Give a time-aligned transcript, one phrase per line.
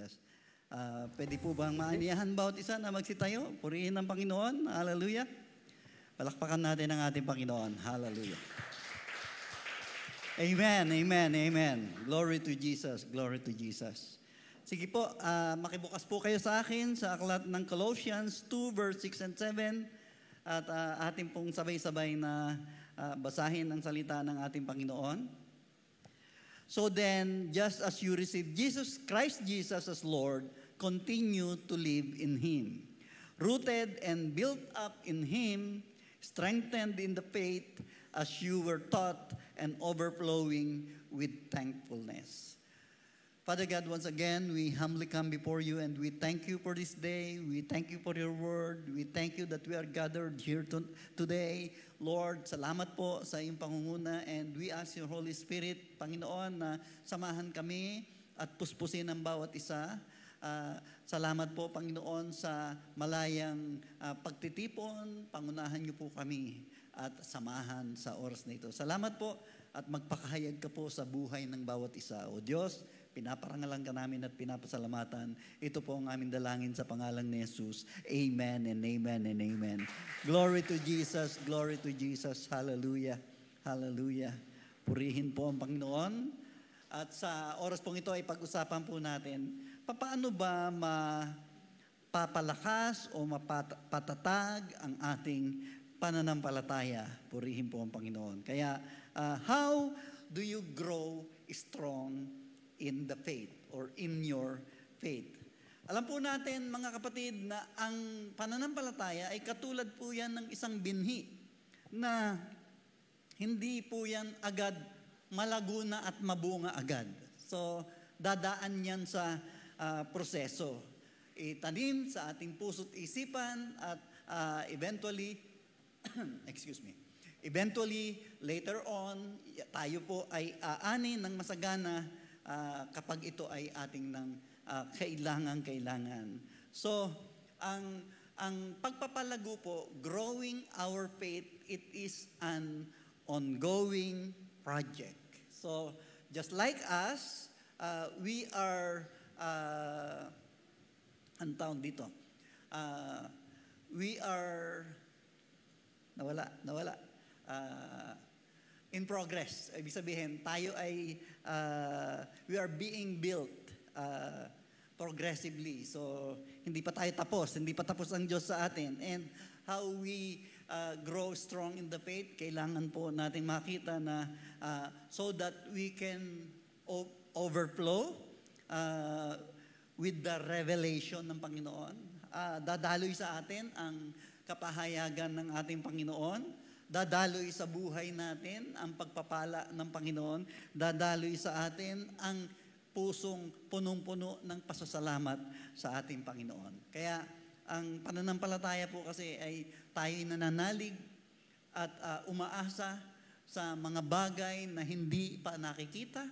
[0.00, 0.16] Jesus.
[0.72, 3.52] Uh, pwede po bang maaniyahan bawat isa na magsitayo?
[3.60, 4.64] Purihin ng Panginoon.
[4.72, 5.28] Hallelujah.
[6.16, 7.76] Palakpakan natin ang ating Panginoon.
[7.84, 8.40] Hallelujah.
[10.40, 11.78] Amen, amen, amen.
[12.08, 14.16] Glory to Jesus, glory to Jesus.
[14.64, 19.26] Sige po, uh, makibukas po kayo sa akin sa aklat ng Colossians 2 verse 6
[19.28, 19.84] and 7
[20.48, 22.56] at uh, ating pong sabay-sabay na
[22.96, 25.28] uh, basahin ang salita ng ating Panginoon.
[26.70, 32.38] So then, just as you receive Jesus Christ Jesus as Lord, continue to live in
[32.38, 32.86] Him.
[33.42, 35.82] Rooted and built up in Him,
[36.20, 37.82] strengthened in the faith
[38.14, 42.54] as you were taught, and overflowing with thankfulness.
[43.44, 46.94] Father God, once again, we humbly come before you and we thank you for this
[46.94, 47.40] day.
[47.42, 48.86] We thank you for your word.
[48.94, 51.72] We thank you that we are gathered here to, today.
[52.00, 57.52] Lord, salamat po sa iyong pangunguna and we ask your Holy Spirit, Panginoon, na samahan
[57.52, 58.08] kami
[58.40, 60.00] at puspusin ang bawat isa.
[60.40, 65.28] Uh, salamat po, Panginoon, sa malayang uh, pagtitipon.
[65.28, 66.64] Pangunahan niyo po kami
[66.96, 68.72] at samahan sa oras na ito.
[68.72, 69.36] Salamat po
[69.76, 72.32] at magpakahayag ka po sa buhay ng bawat isa.
[72.32, 72.80] O Diyos,
[73.10, 75.34] Pinaparangalan ka namin at pinapasalamatan.
[75.58, 77.82] Ito po ang aming dalangin sa pangalan ni Jesus.
[78.06, 79.82] Amen and amen and amen.
[80.22, 82.46] Glory to Jesus, glory to Jesus.
[82.46, 83.18] Hallelujah,
[83.66, 84.30] hallelujah.
[84.86, 86.38] Purihin po ang Panginoon.
[86.90, 90.70] At sa oras pong ito ay pag-usapan po natin, paano ba
[92.10, 95.66] mapapalakas o mapatatag ang ating
[95.98, 97.10] pananampalataya?
[97.26, 98.46] Purihin po ang Panginoon.
[98.46, 98.78] Kaya,
[99.18, 99.90] uh, how
[100.30, 102.39] do you grow strong
[102.80, 104.58] in the faith or in your
[104.98, 105.40] faith.
[105.90, 111.26] Alam po natin mga kapatid na ang pananampalataya ay katulad po yan ng isang binhi
[111.90, 112.38] na
[113.40, 114.76] hindi po yan agad
[115.34, 117.06] malaguna at mabunga agad.
[117.38, 117.82] So,
[118.20, 119.38] dadaan yan sa
[119.80, 120.78] uh, proseso.
[121.34, 125.40] Itanim sa ating puso't isipan at uh, eventually,
[126.52, 126.92] excuse me,
[127.40, 129.40] eventually, later on,
[129.72, 132.04] tayo po ay aani ng masagana
[132.46, 134.28] uh, kapag ito ay ating ng
[134.68, 136.40] uh, kailangan-kailangan.
[136.70, 137.10] So,
[137.60, 138.04] ang
[138.40, 142.88] ang pagpapalago po, growing our faith, it is an
[143.28, 144.32] ongoing
[144.64, 145.44] project.
[145.52, 145.92] So,
[146.32, 149.04] just like us, uh, we are,
[149.36, 150.32] uh,
[151.36, 152.08] ang taon dito,
[152.72, 153.28] uh,
[153.92, 154.88] we are,
[156.16, 156.96] nawala, nawala,
[157.44, 158.16] uh,
[158.90, 159.70] in progress.
[159.74, 164.50] Ibig sabihin, tayo ay uh, we are being built uh,
[164.98, 165.86] progressively.
[165.86, 166.36] So,
[166.66, 167.56] hindi pa tayo tapos.
[167.56, 168.98] Hindi pa tapos ang Diyos sa atin.
[169.00, 169.30] And
[169.64, 174.28] how we uh, grow strong in the faith, kailangan po nating makita na
[174.60, 176.50] uh, so that we can
[176.84, 178.12] o- overflow
[178.68, 179.38] uh,
[179.94, 181.94] with the revelation ng Panginoon.
[182.30, 184.14] Uh, dadaloy sa atin ang
[184.46, 186.42] kapahayagan ng ating Panginoon
[186.90, 190.42] Dadaloy sa buhay natin ang pagpapala ng Panginoon.
[190.74, 192.50] Dadaloy sa atin ang
[192.90, 195.38] pusong punong-puno ng pasasalamat
[195.78, 196.90] sa ating Panginoon.
[196.90, 197.22] Kaya
[197.70, 200.98] ang pananampalataya po kasi ay tayo nananalig
[201.70, 202.98] at uh, umaasa
[203.46, 206.26] sa mga bagay na hindi pa nakikita,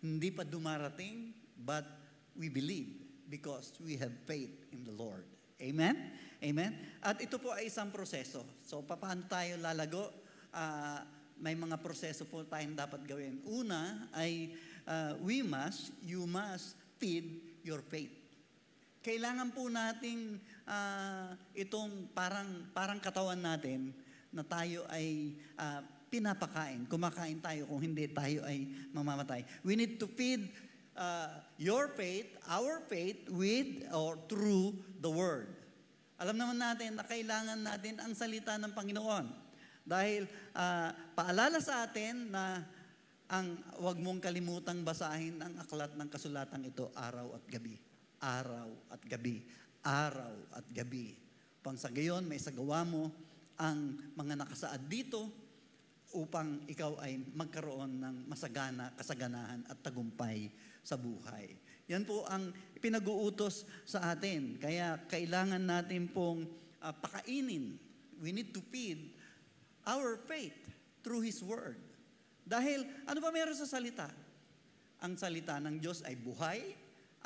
[0.00, 1.84] hindi pa dumarating, but
[2.32, 2.88] we believe
[3.28, 5.28] because we have faith in the Lord.
[5.60, 6.16] Amen?
[6.38, 6.72] Amen?
[7.02, 8.46] At ito po ay isang proseso.
[8.62, 10.14] So, paano tayo lalago?
[10.54, 11.02] Uh,
[11.38, 13.38] may mga proseso po tayong dapat gawin.
[13.46, 14.54] Una ay
[14.86, 18.10] uh, we must, you must feed your faith.
[18.98, 23.94] Kailangan po nating uh, itong parang, parang katawan natin
[24.34, 26.84] na tayo ay uh, pinapakain.
[26.90, 29.46] Kumakain tayo kung hindi tayo ay mamamatay.
[29.62, 30.50] We need to feed
[30.98, 35.57] uh, your faith, our faith with or through the Word.
[36.18, 39.26] Alam naman natin na kailangan natin ang salita ng Panginoon.
[39.86, 42.58] Dahil uh, paalala sa atin na
[43.30, 47.78] ang wag mong kalimutang basahin ang aklat ng kasulatang ito araw at gabi.
[48.18, 49.46] Araw at gabi.
[49.86, 51.14] Araw at gabi.
[51.62, 53.14] Pang sa gayon, may sagawa mo
[53.54, 55.30] ang mga nakasaad dito
[56.18, 60.50] upang ikaw ay magkaroon ng masagana, kasaganahan at tagumpay
[60.82, 61.52] sa buhay.
[61.88, 64.56] Yan po ang pinag-uutos sa atin.
[64.56, 66.46] Kaya kailangan natin pong
[66.82, 67.76] uh, pakainin.
[68.18, 69.14] We need to feed
[69.86, 70.56] our faith
[71.02, 71.78] through His Word.
[72.42, 74.08] Dahil ano ba meron sa salita?
[75.04, 76.74] Ang salita ng Diyos ay buhay,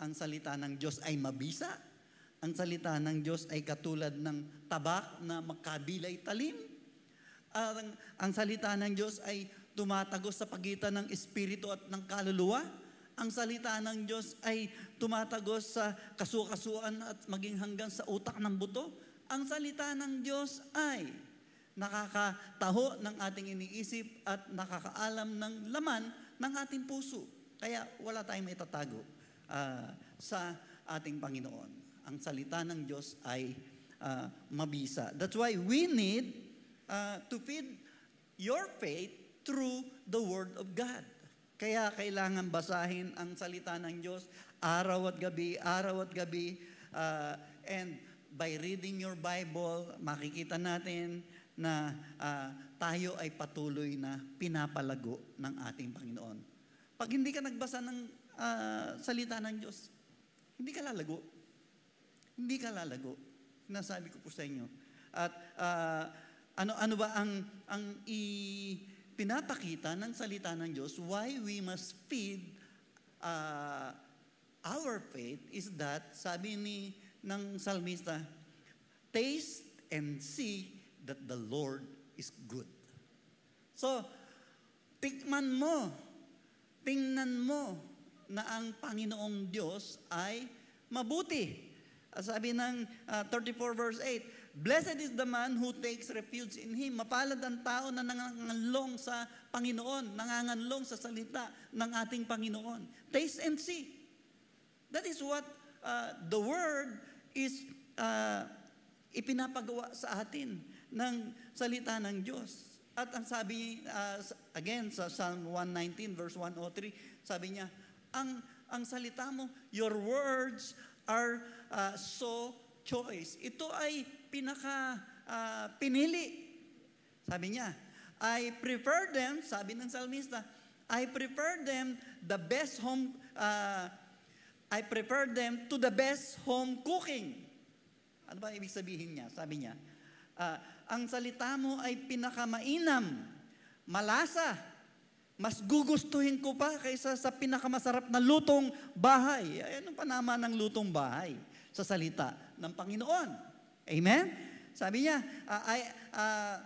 [0.03, 1.73] ang salita ng Diyos ay mabisa,
[2.43, 6.59] ang salita ng Diyos ay katulad ng tabak na makabilay talim.
[7.55, 12.61] Ang, ang salita ng Diyos ay tumatagos sa pagitan ng espiritu at ng kaluluwa
[13.17, 14.73] ang salita ng Diyos ay
[15.03, 18.95] tumatagos sa kasukasuan at maging hanggang sa utak ng buto.
[19.27, 21.11] Ang salita ng Diyos ay
[21.75, 26.07] nakakataho ng ating iniisip at nakakaalam ng laman
[26.39, 27.27] ng ating puso.
[27.59, 29.03] Kaya wala tayong maitatago
[29.51, 29.91] ah,
[30.23, 30.55] sa
[30.87, 31.71] ating Panginoon.
[32.07, 33.59] Ang salita ng Diyos ay
[33.99, 35.11] ah, mabisa.
[35.19, 36.31] That's why we need
[36.87, 37.75] ah, to feed
[38.39, 39.11] your faith
[39.43, 41.03] through the Word of God.
[41.59, 44.27] Kaya kailangan basahin ang salita ng Diyos
[44.63, 46.63] araw at gabi, araw at gabi.
[46.95, 47.35] ah,
[47.67, 47.99] and
[48.33, 51.27] by reading your Bible, makikita natin
[51.59, 56.39] na ah, tayo ay patuloy na pinapalago ng ating Panginoon.
[56.97, 57.99] Pag hindi ka nagbasa ng
[58.39, 59.91] ah, salita ng Diyos,
[60.57, 61.19] hindi ka lalago.
[62.39, 63.19] Hindi ka lalago.
[63.67, 64.67] Nasabi ko po sa inyo.
[65.13, 66.05] At ah,
[66.57, 68.21] ano ano ba ang ang i
[69.13, 72.57] pinapakita ng salita ng Diyos why we must feed
[73.21, 73.93] ah,
[74.63, 76.79] our faith is that sabi ni
[77.23, 78.23] ng salmista
[79.13, 80.73] taste and see
[81.05, 81.85] that the Lord
[82.17, 82.67] is good.
[83.77, 84.07] So,
[85.03, 85.93] tikman mo,
[86.87, 87.77] tingnan mo
[88.33, 90.49] na ang Panginoong Diyos ay
[90.89, 91.69] mabuti.
[92.13, 97.01] Sabi ng ah, 34 verse 8, Blessed is the man who takes refuge in Him.
[97.01, 102.85] Mapalad ang tao na nangangalong sa Panginoon, nangangalong sa salita ng ating Panginoon.
[103.09, 104.02] Taste and see.
[104.93, 105.43] That is what
[105.81, 107.01] uh, the Word
[107.33, 107.65] is
[107.97, 108.45] uh,
[109.17, 110.61] ipinapagawa sa atin
[110.93, 112.81] ng salita ng Diyos.
[112.93, 114.21] At ang sabi, uh,
[114.53, 117.73] again, sa Psalm 119 verse 103, sabi niya,
[118.13, 120.77] ang, ang salita mo, your words
[121.09, 121.41] are
[121.73, 122.53] uh, so
[122.85, 123.41] choice.
[123.41, 126.53] Ito ay pinaka uh, pinili.
[127.25, 127.73] Sabi niya,
[128.21, 130.45] I prefer them, sabi ng salmista,
[130.93, 131.97] I prefer them
[132.29, 133.89] the best home, uh,
[134.73, 137.37] I prefer them to the best home cooking.
[138.25, 139.29] Ano ba ibig sabihin niya?
[139.29, 139.77] Sabi niya,
[140.41, 140.57] ah,
[140.89, 143.21] ang salita mo ay pinakamainam,
[143.85, 144.57] malasa,
[145.37, 149.61] mas gugustuhin ko pa kaysa sa pinakamasarap na lutong bahay.
[149.61, 151.37] Ay, ano pa naman ang lutong bahay
[151.69, 153.29] sa salita ng Panginoon?
[153.93, 154.25] Amen?
[154.73, 155.79] Sabi niya, ah, I,
[156.17, 156.57] ah,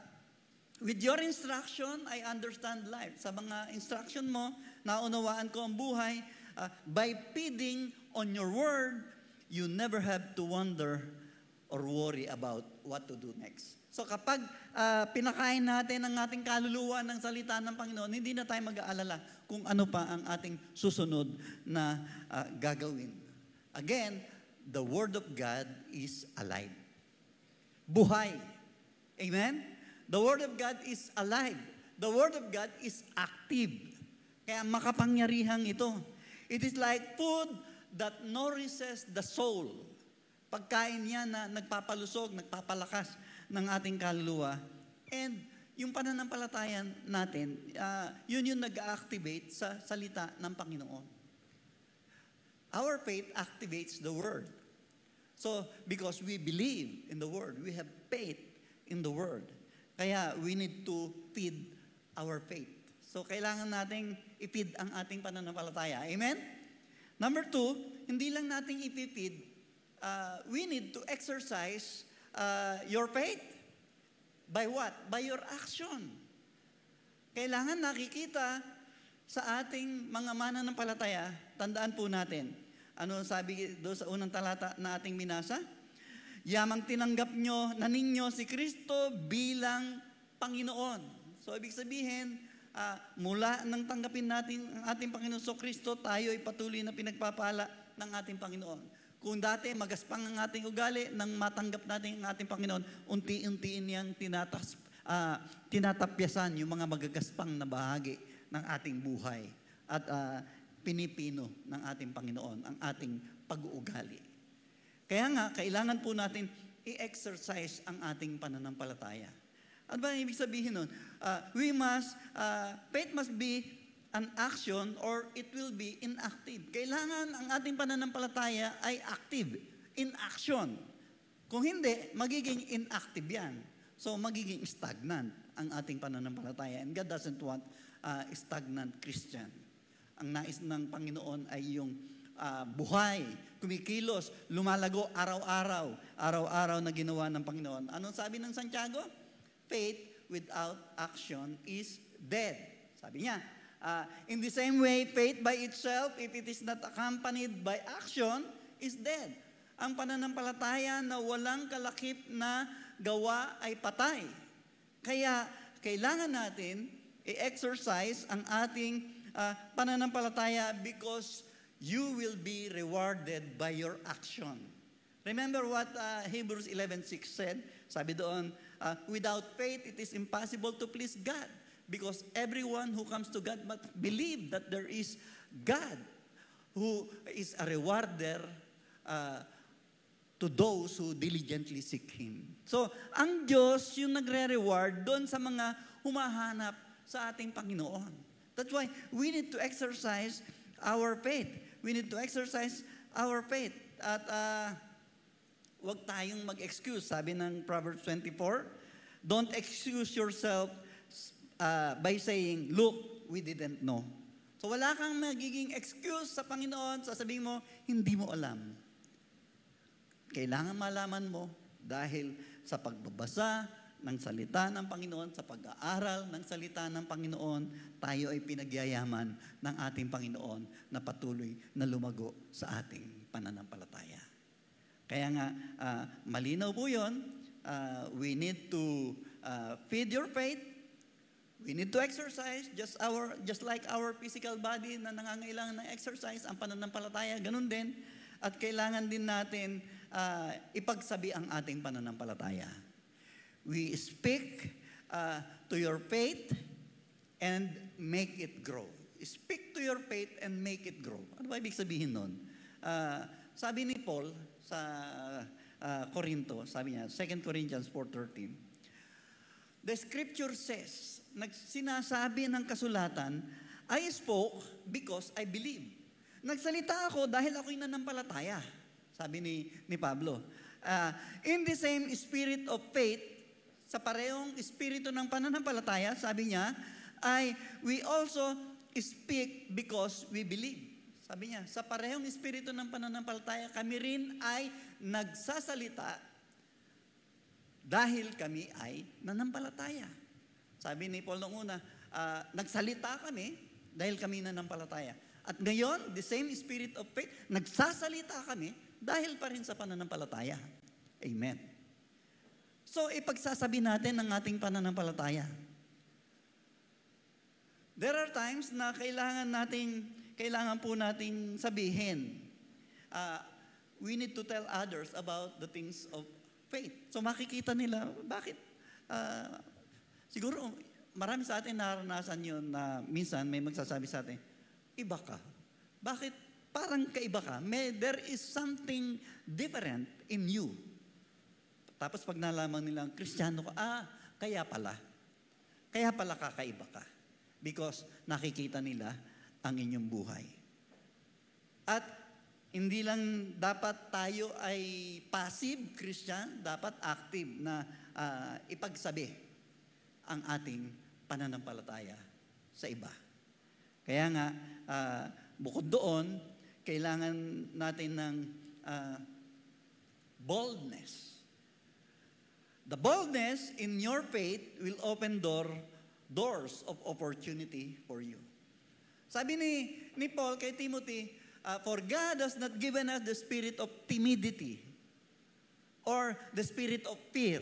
[0.78, 3.18] with your instruction, I understand life.
[3.18, 4.54] Sa mga instruction mo,
[4.86, 6.22] naunawaan ko ang buhay.
[6.56, 9.04] Ah, by feeding on your word,
[9.52, 11.04] you never have to wonder
[11.68, 13.76] or worry about what to do next.
[13.92, 14.40] So kapag
[14.72, 19.68] ah, pinakain natin ang ating kaluluwa ng salita ng Panginoon, hindi na tayo mag-aalala kung
[19.68, 21.28] ano pa ang ating susunod
[21.68, 22.00] na
[22.32, 23.12] ah, gagawin.
[23.76, 24.24] Again,
[24.72, 26.72] the Word of God is alive.
[27.84, 28.32] Buhay.
[29.20, 29.60] Amen?
[30.08, 31.60] The Word of God is alive.
[32.00, 33.72] The Word of God is active.
[34.48, 36.15] Kaya makapangyarihang ito.
[36.46, 37.50] It is like food
[37.96, 39.72] that nourishes the soul.
[40.46, 43.18] Pagkain niya na nagpapalusog, nagpapalakas
[43.50, 44.54] ng ating kaluluwa.
[45.10, 45.42] And
[45.74, 51.04] yung pananampalatayan natin, ah, yun yung nag-activate sa salita ng Panginoon.
[52.76, 54.52] Our faith activates the Word.
[55.36, 58.40] So, because we believe in the Word, we have faith
[58.88, 59.52] in the Word.
[59.96, 61.72] Kaya we need to feed
[62.16, 62.75] our faith.
[63.16, 64.12] So, kailangan nating
[64.44, 66.04] ipid ang ating pananampalataya.
[66.04, 66.36] Amen?
[67.16, 67.72] Number two,
[68.04, 69.40] hindi lang nating ipipid,
[70.04, 72.04] uh, we need to exercise
[72.36, 73.40] uh, your faith.
[74.52, 74.92] By what?
[75.08, 76.12] By your action.
[77.32, 78.60] Kailangan nakikita
[79.24, 82.52] sa ating mga mananampalataya, tandaan po natin,
[83.00, 85.56] ano sabi doon sa unang talata na ating minasa?
[86.44, 90.04] Yamang tinanggap nyo na ninyo si Kristo bilang
[90.36, 91.00] Panginoon.
[91.40, 92.45] So, ibig sabihin,
[92.76, 97.66] ah, mula nang tanggapin natin ang ating Panginoon so Kristo, tayo ay patuloy na pinagpapala
[97.96, 98.80] ng ating Panginoon.
[99.16, 104.76] Kung dati magaspang ang ating ugali, nang matanggap natin ang ating Panginoon, unti-untiin niyang tinatas,
[105.08, 105.40] ah,
[105.72, 108.20] tinatapyasan yung mga magagaspang na bahagi
[108.52, 109.48] ng ating buhay.
[109.88, 110.38] At ah,
[110.86, 113.18] pinipino ng ating Panginoon ang ating
[113.50, 114.22] pag-uugali.
[115.10, 116.46] Kaya nga, kailangan po natin
[116.86, 119.26] i-exercise ang ating pananampalataya.
[119.86, 120.88] Ano ba ibig sabihin nun?
[121.20, 123.66] Uh, we must, uh, faith must be
[124.16, 126.72] an action or it will be inactive.
[126.72, 129.60] Kailangan ang ating pananampalataya ay active,
[129.96, 130.76] in action.
[131.46, 133.54] Kung hindi, magiging inactive yan.
[133.96, 136.84] So, magiging stagnant ang ating pananampalataya.
[136.84, 137.64] And God doesn't want
[138.04, 139.48] uh, stagnant Christian.
[140.20, 141.92] Ang nais ng Panginoon ay yung
[142.40, 143.24] ah, buhay,
[143.60, 147.92] kumikilos, lumalago araw-araw, araw-araw na ginawa ng Panginoon.
[147.92, 149.04] Anong sabi ng Santiago?
[149.68, 152.56] Faith without action is dead.
[152.98, 153.38] Sabi niya,
[153.86, 158.42] Uh, in the same way, faith by itself, if it is not accompanied by action,
[158.80, 159.30] is dead.
[159.76, 162.64] Ang pananampalataya na walang kalakip na
[162.96, 164.24] gawa ay patay.
[165.04, 165.44] Kaya
[165.84, 166.88] kailangan natin
[167.28, 169.06] i-exercise ang ating
[169.36, 171.44] uh, pananampalataya because
[171.76, 174.56] you will be rewarded by your action.
[175.28, 177.60] Remember what uh, Hebrews 11.6 said?
[177.86, 181.48] Sabi doon, uh, without faith, it is impossible to please God.
[181.88, 185.16] Because everyone who comes to God must believe that there is
[185.64, 185.98] God
[186.74, 188.42] who is a rewarder
[189.06, 189.40] uh,
[190.38, 192.44] to those who diligently seek Him.
[192.66, 198.10] So, ang Diyos yung nagre-reward doon sa mga humahanap sa ating Panginoon.
[198.58, 200.42] That's why we need to exercise
[200.82, 201.48] our faith.
[201.80, 202.84] We need to exercise
[203.16, 203.72] our faith.
[204.02, 204.68] At uh,
[205.86, 207.06] wag tayong mag-excuse.
[207.06, 208.66] Sabi ng Proverbs 24,
[209.22, 210.66] don't excuse yourself
[211.62, 214.02] uh, by saying, look, we didn't know.
[214.58, 218.74] So wala kang magiging excuse sa Panginoon, sasabihin mo, hindi mo alam.
[220.34, 221.46] Kailangan malaman mo
[221.78, 222.34] dahil
[222.66, 223.70] sa pagbabasa
[224.06, 227.62] ng salita ng Panginoon, sa pag-aaral ng salita ng Panginoon,
[227.98, 230.62] tayo ay pinagyayaman ng ating Panginoon
[230.94, 234.05] na patuloy na lumago sa ating pananampalataya.
[235.06, 235.46] Kaya nga,
[235.78, 237.22] uh, malinaw po yun,
[237.62, 239.14] uh, we need to
[239.46, 240.76] uh, feed your faith,
[241.66, 246.46] We need to exercise just our just like our physical body na nangangailangan ng exercise,
[246.46, 247.90] ang pananampalataya ganun din
[248.38, 249.82] at kailangan din natin
[250.14, 252.70] uh, ipagsabi ang ating pananampalataya.
[253.66, 254.78] We speak
[255.10, 256.54] uh, to your faith
[257.42, 258.86] and make it grow.
[259.26, 261.18] Speak to your faith and make it grow.
[261.34, 262.36] Ano ba ibig sabihin nun?
[262.78, 263.26] Uh,
[263.58, 264.30] sabi ni Paul
[264.66, 264.80] sa
[265.78, 273.38] uh, Corinto, sabi niya, 2 Corinthians 4.13, The scripture says, nagsinasabi ng kasulatan,
[273.86, 275.86] I spoke because I believe.
[276.42, 278.58] Nagsalita ako dahil ako'y nanampalataya.
[279.14, 279.54] Sabi ni,
[279.86, 280.42] ni Pablo.
[280.82, 281.10] Uh,
[281.46, 283.22] in the same spirit of faith,
[283.86, 286.74] sa parehong espiritu ng pananampalataya, sabi niya,
[287.22, 287.54] ay
[287.86, 288.58] we also
[288.98, 290.85] speak because we believe.
[291.26, 294.70] Sabi niya, sa parehong espiritu ng pananampalataya, kami rin ay
[295.02, 296.22] nagsasalita
[297.82, 300.06] dahil kami ay nanampalataya.
[300.78, 301.82] Sabi ni Paul noong una,
[302.14, 303.58] uh, nagsalita kami
[303.90, 305.18] dahil kami nanampalataya.
[305.46, 310.58] At ngayon, the same spirit of faith, nagsasalita kami dahil pa rin sa pananampalataya.
[311.22, 311.58] Amen.
[312.86, 315.46] So, ipagsasabi natin ang ating pananampalataya.
[317.96, 320.04] There are times na kailangan nating,
[320.36, 322.44] kailangan po nating sabihin,
[323.10, 323.40] uh,
[323.98, 326.28] we need to tell others about the things of
[326.68, 326.92] faith.
[327.08, 328.60] So makikita nila, bakit
[329.08, 329.56] uh,
[330.36, 330.68] Siguro,
[331.16, 334.36] marami sa atin naranasan yun na minsan may magsasabi sa atin,
[335.00, 335.40] iba ka.
[336.04, 336.34] Bakit
[336.76, 337.56] parang kaiba ka?
[337.64, 339.16] May, there is something
[339.48, 340.76] different in you.
[341.96, 344.04] Tapos pag nalaman nilang Kristiyano ka, ah,
[344.36, 344.92] kaya pala.
[345.88, 347.00] Kaya pala kakaiba ka.
[347.64, 349.16] Because nakikita nila
[349.66, 350.46] ang inyong buhay.
[351.90, 352.06] At
[352.70, 354.78] hindi lang dapat tayo ay
[355.26, 357.82] passive Christian, dapat active na
[358.14, 359.32] uh, ipagsabi
[360.30, 360.86] ang ating
[361.26, 362.18] pananampalataya
[362.74, 363.10] sa iba.
[364.06, 364.46] Kaya nga,
[364.86, 365.24] uh,
[365.58, 366.38] bukod doon,
[366.86, 367.34] kailangan
[367.74, 368.36] natin ng
[368.86, 369.18] uh,
[370.46, 371.42] boldness.
[372.86, 375.66] The boldness in your faith will open door,
[376.30, 378.38] doors of opportunity for you.
[379.28, 379.72] Sabi ni,
[380.14, 381.34] ni Paul kay Timothy,
[381.66, 384.80] uh, For God has not given us the spirit of timidity
[386.06, 387.60] or the spirit of fear,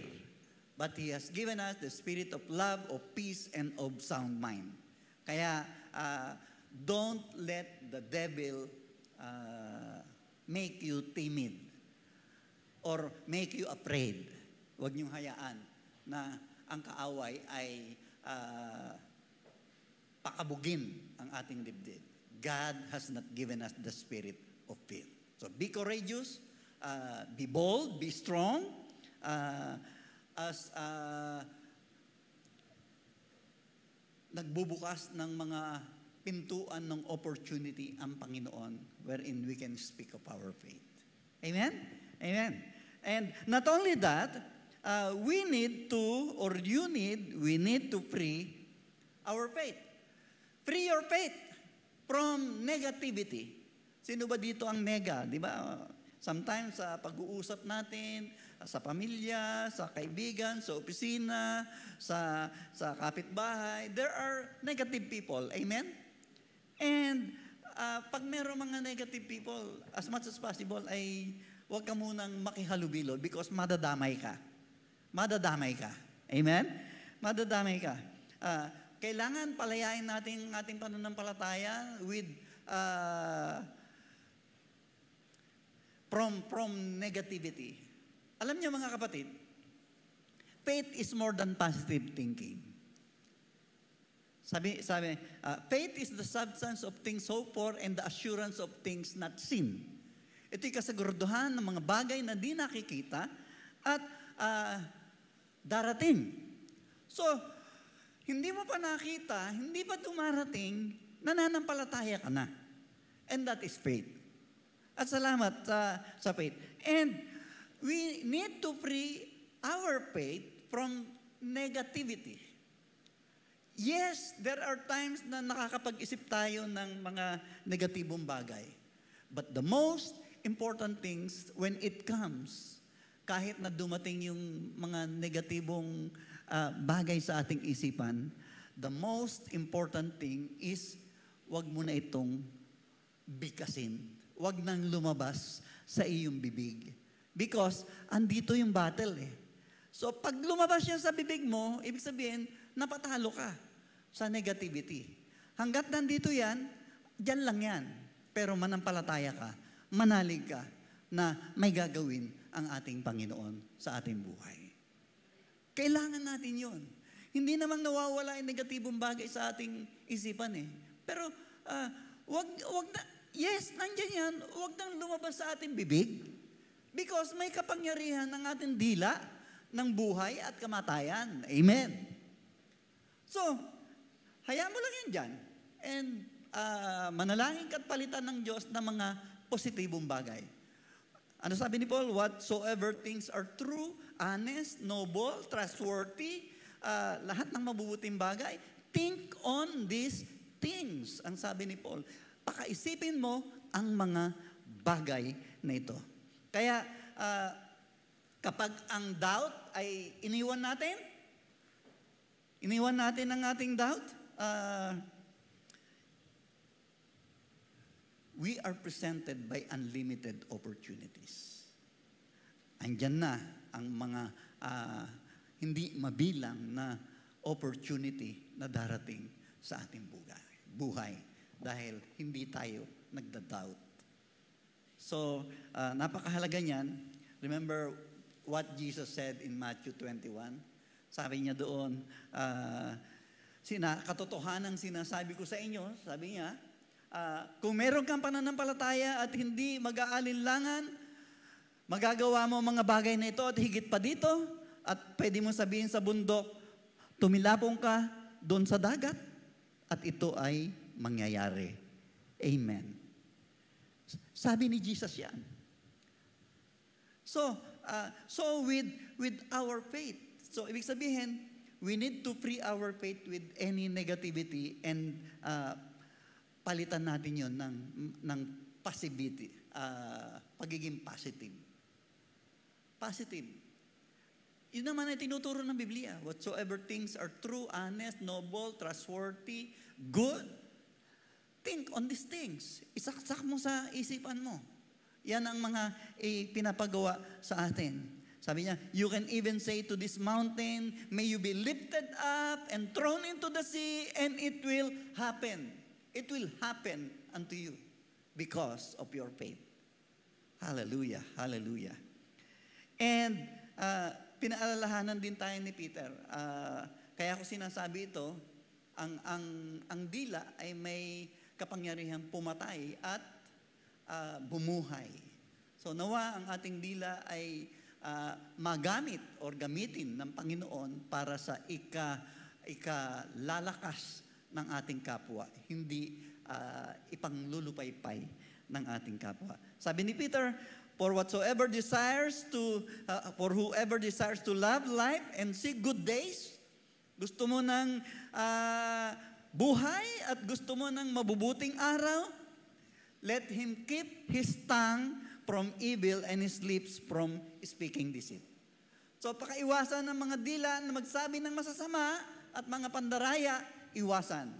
[0.76, 4.68] but He has given us the spirit of love, of peace, and of sound mind.
[5.24, 5.64] Kaya,
[5.96, 6.36] uh,
[6.84, 8.68] don't let the devil
[9.16, 10.04] uh,
[10.44, 11.56] make you timid
[12.84, 14.28] or make you afraid.
[14.76, 15.56] Huwag niyong hayaan
[16.04, 16.36] na
[16.68, 17.96] ang kaaway ay
[18.28, 18.92] uh,
[20.24, 22.00] pakabugin ang ating dibdib.
[22.40, 24.40] God has not given us the spirit
[24.72, 25.04] of fear.
[25.36, 26.40] So be courageous,
[26.80, 28.72] uh, be bold, be strong,
[29.20, 29.76] uh,
[30.36, 31.44] as uh,
[34.34, 35.60] nagbubukas ng mga
[36.24, 40.82] pintuan ng opportunity ang Panginoon wherein we can speak of our faith.
[41.44, 41.76] Amen?
[42.18, 42.64] Amen.
[43.04, 44.32] And not only that,
[44.80, 48.64] uh, we need to, or you need, we need to free
[49.28, 49.76] our faith.
[50.64, 51.36] Free your faith
[52.08, 53.52] from negativity.
[54.04, 55.24] Sino ba dito ang nega?
[55.24, 55.80] Di ba?
[56.20, 58.32] Sometimes sa pag-uusap natin,
[58.64, 61.68] sa pamilya, sa kaibigan, sa opisina,
[62.00, 63.92] sa, sa kapitbahay.
[63.92, 65.52] There are negative people.
[65.52, 65.92] Amen?
[66.80, 67.36] And
[67.76, 71.36] uh, pag meron mga negative people, as much as possible ay
[71.68, 74.36] huwag ka munang makihalubilo because madadamay ka.
[75.12, 75.92] Madadamay ka.
[76.32, 76.64] Amen?
[77.20, 77.94] Madadamay ka.
[78.40, 78.68] Uh,
[79.04, 82.24] kailangan palayain natin ang ating pananampalataya with
[82.64, 83.60] uh,
[86.08, 87.76] from from negativity.
[88.40, 89.28] Alam niyo mga kapatid,
[90.64, 92.56] faith is more than positive thinking.
[94.40, 98.72] Sabi, sabi, uh, faith is the substance of things hoped for and the assurance of
[98.80, 99.84] things not seen.
[100.48, 103.28] Ito'y kasaguraduhan ng mga bagay na di nakikita
[103.84, 104.02] at
[104.40, 104.80] uh,
[105.64, 106.36] darating.
[107.08, 107.24] So,
[108.24, 112.48] hindi mo pa nakita, hindi pa dumarating, nananampalataya ka na.
[113.28, 114.08] And that is faith.
[114.96, 116.56] At salamat sa, sa faith.
[116.84, 117.20] And
[117.84, 119.28] we need to free
[119.60, 121.04] our faith from
[121.40, 122.40] negativity.
[123.74, 128.70] Yes, there are times na nakakapag-isip tayo ng mga negatibong bagay.
[129.34, 130.14] But the most
[130.46, 132.78] important things when it comes,
[133.26, 136.14] kahit na dumating yung mga negatibong
[136.48, 138.28] uh, bagay sa ating isipan,
[138.74, 140.98] the most important thing is
[141.46, 142.42] wag mo na itong
[143.24, 144.00] bikasin.
[144.34, 146.90] Wag nang lumabas sa iyong bibig.
[147.34, 149.32] Because andito yung battle eh.
[149.94, 153.54] So pag lumabas yan sa bibig mo, ibig sabihin, napatalo ka
[154.10, 155.14] sa negativity.
[155.54, 156.66] Hanggat nandito yan,
[157.14, 157.84] dyan lang yan.
[158.34, 159.50] Pero manampalataya ka,
[159.94, 160.62] manalig ka
[161.14, 164.63] na may gagawin ang ating Panginoon sa ating buhay.
[165.74, 166.80] Kailangan natin yon.
[167.34, 170.68] Hindi namang nawawala yung negatibong bagay sa ating isipan eh.
[171.02, 171.26] Pero
[171.66, 171.88] uh,
[172.30, 173.02] wag, wag na,
[173.34, 176.30] yes, nandiyan yan, wag nang lumabas sa ating bibig.
[176.94, 179.18] Because may kapangyarihan ng ating dila
[179.74, 181.42] ng buhay at kamatayan.
[181.50, 181.90] Amen.
[183.26, 183.42] So,
[184.46, 185.30] hayaan mo lang yan dyan.
[185.82, 186.08] And
[186.54, 189.06] uh, manalangin ka't palitan ng Diyos ng mga
[189.50, 190.53] positibong bagay.
[191.44, 192.08] Ano sabi ni Paul?
[192.08, 196.48] Whatsoever things are true, honest, noble, trustworthy,
[196.80, 198.56] uh, lahat ng mabubuting bagay,
[198.96, 200.24] think on these
[200.56, 201.20] things.
[201.20, 202.00] Ang sabi ni Paul,
[202.48, 203.44] pakaisipin mo
[203.76, 204.32] ang mga
[204.80, 206.00] bagay na ito.
[206.48, 206.80] Kaya,
[207.20, 207.52] uh,
[208.40, 210.96] kapag ang doubt ay iniwan natin,
[212.64, 214.06] iniwan natin ang ating doubt,
[214.40, 214.96] uh,
[218.38, 221.66] we are presented by unlimited opportunities.
[222.82, 223.34] Andyan na
[223.70, 224.22] ang mga
[224.60, 225.06] uh,
[225.62, 226.98] hindi mabilang na
[227.46, 229.30] opportunity na darating
[229.62, 231.14] sa ating buhay, buhay
[231.56, 233.80] dahil hindi tayo nagda-doubt.
[234.98, 236.92] So, uh, napakahalaga niyan.
[237.40, 237.94] Remember
[238.44, 240.60] what Jesus said in Matthew 21?
[241.08, 242.02] Sabi niya doon,
[242.34, 242.92] uh,
[243.64, 246.52] sina, katotohanan sinasabi ko sa inyo, sabi niya,
[247.14, 250.90] uh, kung meron kang pananampalataya at hindi mag-aalinlangan,
[251.86, 254.26] magagawa mo mga bagay na ito at higit pa dito,
[254.84, 256.44] at pwede mo sabihin sa bundok,
[257.16, 258.10] tumilapong ka
[258.42, 259.16] doon sa dagat,
[259.86, 261.72] at ito ay mangyayari.
[262.42, 262.98] Amen.
[264.34, 265.38] Sabi ni Jesus yan.
[267.24, 270.18] So, uh, so with, with our faith,
[270.52, 271.40] so ibig sabihin,
[271.80, 275.76] we need to free our faith with any negativity and uh,
[276.64, 277.76] palitan natin yon ng,
[278.24, 278.40] ng
[278.80, 281.52] passivity, uh, pagiging positive.
[282.96, 283.46] Positive.
[284.74, 286.18] Yun naman ay tinuturo ng Biblia.
[286.24, 289.76] Whatsoever things are true, honest, noble, trustworthy,
[290.10, 290.48] good,
[291.64, 292.84] Think on these things.
[292.92, 294.60] Isaksak mo sa isipan mo.
[295.24, 295.82] Yan ang mga
[296.20, 298.04] eh, pinapagawa sa atin.
[298.44, 302.92] Sabi niya, you can even say to this mountain, may you be lifted up and
[302.92, 305.72] thrown into the sea, and it will happen.
[306.14, 307.74] It will happen unto you
[308.38, 309.58] because of your faith.
[310.62, 311.98] Hallelujah, hallelujah.
[312.96, 316.08] And uh, pinaalalahanan din tayo ni Peter.
[316.30, 316.86] Uh,
[317.18, 318.32] kaya ko sinasabi ito,
[318.94, 319.44] ang, ang,
[319.90, 321.26] ang dila ay may
[321.58, 323.22] kapangyarihang pumatay at
[324.06, 325.10] uh, bumuhay.
[325.76, 327.68] So nawa ang ating dila ay
[328.00, 332.22] uh, magamit or gamitin ng Panginoon para sa ika,
[332.64, 334.23] ikalalakas
[334.54, 338.20] ng ating kapwa, hindi uh, ipanglulupaypay
[338.70, 339.58] ng ating kapwa.
[339.76, 340.54] Sabi ni Peter,
[340.94, 346.54] For whatsoever desires to, uh, for whoever desires to love life and see good days,
[347.18, 347.98] gusto mo ng
[348.30, 349.10] uh,
[349.50, 352.30] buhay at gusto mo ng mabubuting araw,
[353.26, 358.46] let him keep his tongue from evil and his lips from speaking deceit.
[359.18, 362.22] So pakaiwasan ng mga dila na magsabi ng masasama
[362.54, 364.50] at mga pandaraya, iwasan.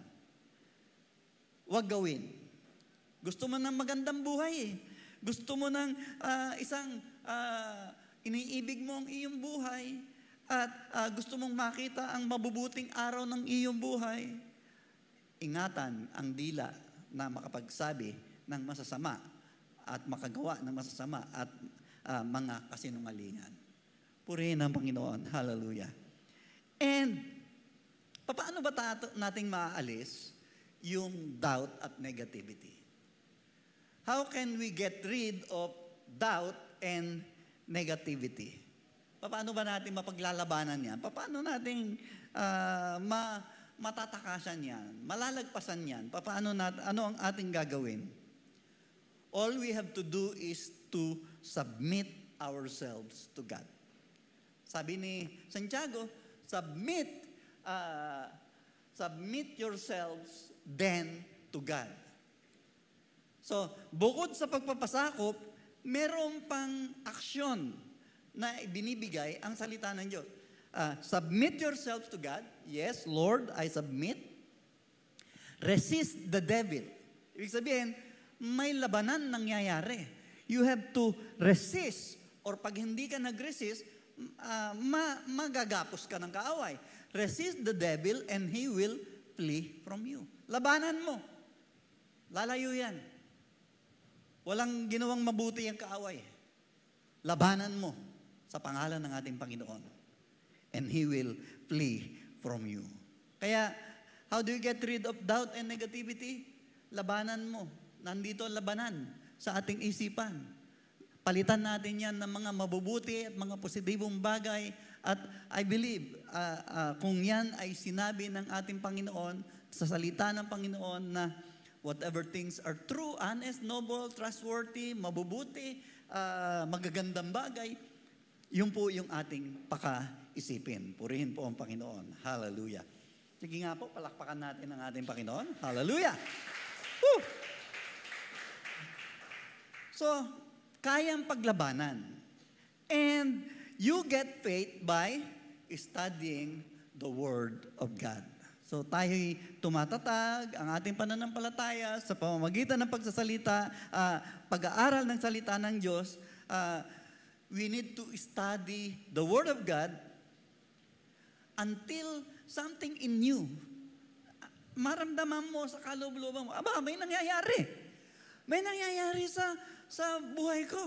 [1.64, 2.28] wag gawin.
[3.24, 4.72] Gusto mo ng magandang buhay eh.
[5.24, 7.88] Gusto mo ng ah, isang ah,
[8.20, 10.04] iniibig mo ang iyong buhay
[10.44, 14.28] at ah, gusto mong makita ang mabubuting araw ng iyong buhay.
[15.40, 16.68] Ingatan ang dila
[17.08, 18.12] na makapagsabi
[18.44, 19.16] ng masasama
[19.88, 21.48] at makagawa ng masasama at
[22.04, 23.52] ah, mga kasinungalingan.
[24.28, 25.32] Purihin ang Panginoon.
[25.32, 25.88] Hallelujah.
[26.76, 27.33] And
[28.32, 30.32] paano ba tato, nating maaalis
[30.80, 32.72] yung doubt at negativity?
[34.04, 35.72] How can we get rid of
[36.16, 37.20] doubt and
[37.68, 38.60] negativity?
[39.20, 40.98] Paano ba natin mapaglalabanan yan?
[41.00, 41.96] Paano natin
[42.36, 43.40] ah, ma,
[43.80, 44.86] matatakasan yan?
[45.08, 46.04] Malalagpasan yan?
[46.12, 48.04] Paano nat, ano ang ating gagawin?
[49.32, 52.06] All we have to do is to submit
[52.36, 53.64] ourselves to God.
[54.68, 55.14] Sabi ni
[55.48, 56.06] Santiago,
[56.44, 57.23] submit,
[57.64, 58.30] ah,
[58.94, 61.90] submit yourselves then to God.
[63.44, 65.36] So, bukod sa pagpapasakop,
[65.84, 67.76] meron pang aksyon
[68.32, 70.28] na binibigay ang salita ng Diyos.
[70.72, 72.42] Ah, submit yourselves to God.
[72.64, 74.18] Yes, Lord, I submit.
[75.60, 76.82] Resist the devil.
[77.36, 77.88] Ibig sabihin,
[78.40, 80.02] may labanan nangyayari.
[80.50, 83.86] You have to resist or pag hindi ka nag-resist,
[84.40, 86.76] ah, ma- magagapos ka ng kaaway.
[87.14, 88.98] Resist the devil and he will
[89.38, 90.26] flee from you.
[90.50, 91.22] Labanan mo.
[92.34, 92.98] Lalayo yan.
[94.44, 96.20] Walang ginawang mabuti ang kaaway.
[97.24, 97.96] Labanan mo
[98.50, 99.82] sa pangalan ng ating Panginoon.
[100.76, 101.32] And He will
[101.70, 102.84] flee from you.
[103.40, 103.72] Kaya,
[104.28, 106.44] how do you get rid of doubt and negativity?
[106.92, 107.64] Labanan mo.
[108.04, 109.08] Nandito ang labanan
[109.40, 110.44] sa ating isipan.
[111.24, 114.76] Palitan natin yan ng mga mabubuti at mga positibong bagay.
[115.00, 120.46] At I believe, ah, ah, kung yan ay sinabi ng ating Panginoon, sa salita ng
[120.50, 121.30] Panginoon na
[121.82, 125.78] whatever things are true, honest, noble, trustworthy, mabubuti,
[126.10, 127.78] ah, magagandang bagay,
[128.50, 130.94] yun po yung ating pakaisipin.
[130.94, 132.22] Purihin po ang Panginoon.
[132.22, 132.86] Hallelujah.
[133.38, 135.58] Sige nga po, palakpakan natin ang ating Panginoon.
[135.58, 136.14] Hallelujah.
[137.02, 137.18] Woo!
[139.94, 140.06] So,
[140.82, 142.02] kayang paglabanan.
[142.86, 145.33] And you get faith by
[145.76, 146.62] studying
[146.94, 148.22] the Word of God.
[148.64, 155.78] So tayo'y tumatatag ang ating pananampalataya sa pamamagitan ng pagsasalita, ah, pag-aaral ng salita ng
[155.78, 156.16] Diyos.
[156.48, 156.84] ah,
[157.52, 159.94] we need to study the Word of God
[161.54, 163.46] until something in you,
[164.74, 167.62] maramdaman mo sa kaloob-looban mo, aba, may nangyayari.
[168.44, 169.54] May nangyayari sa
[169.86, 170.82] sa buhay ko.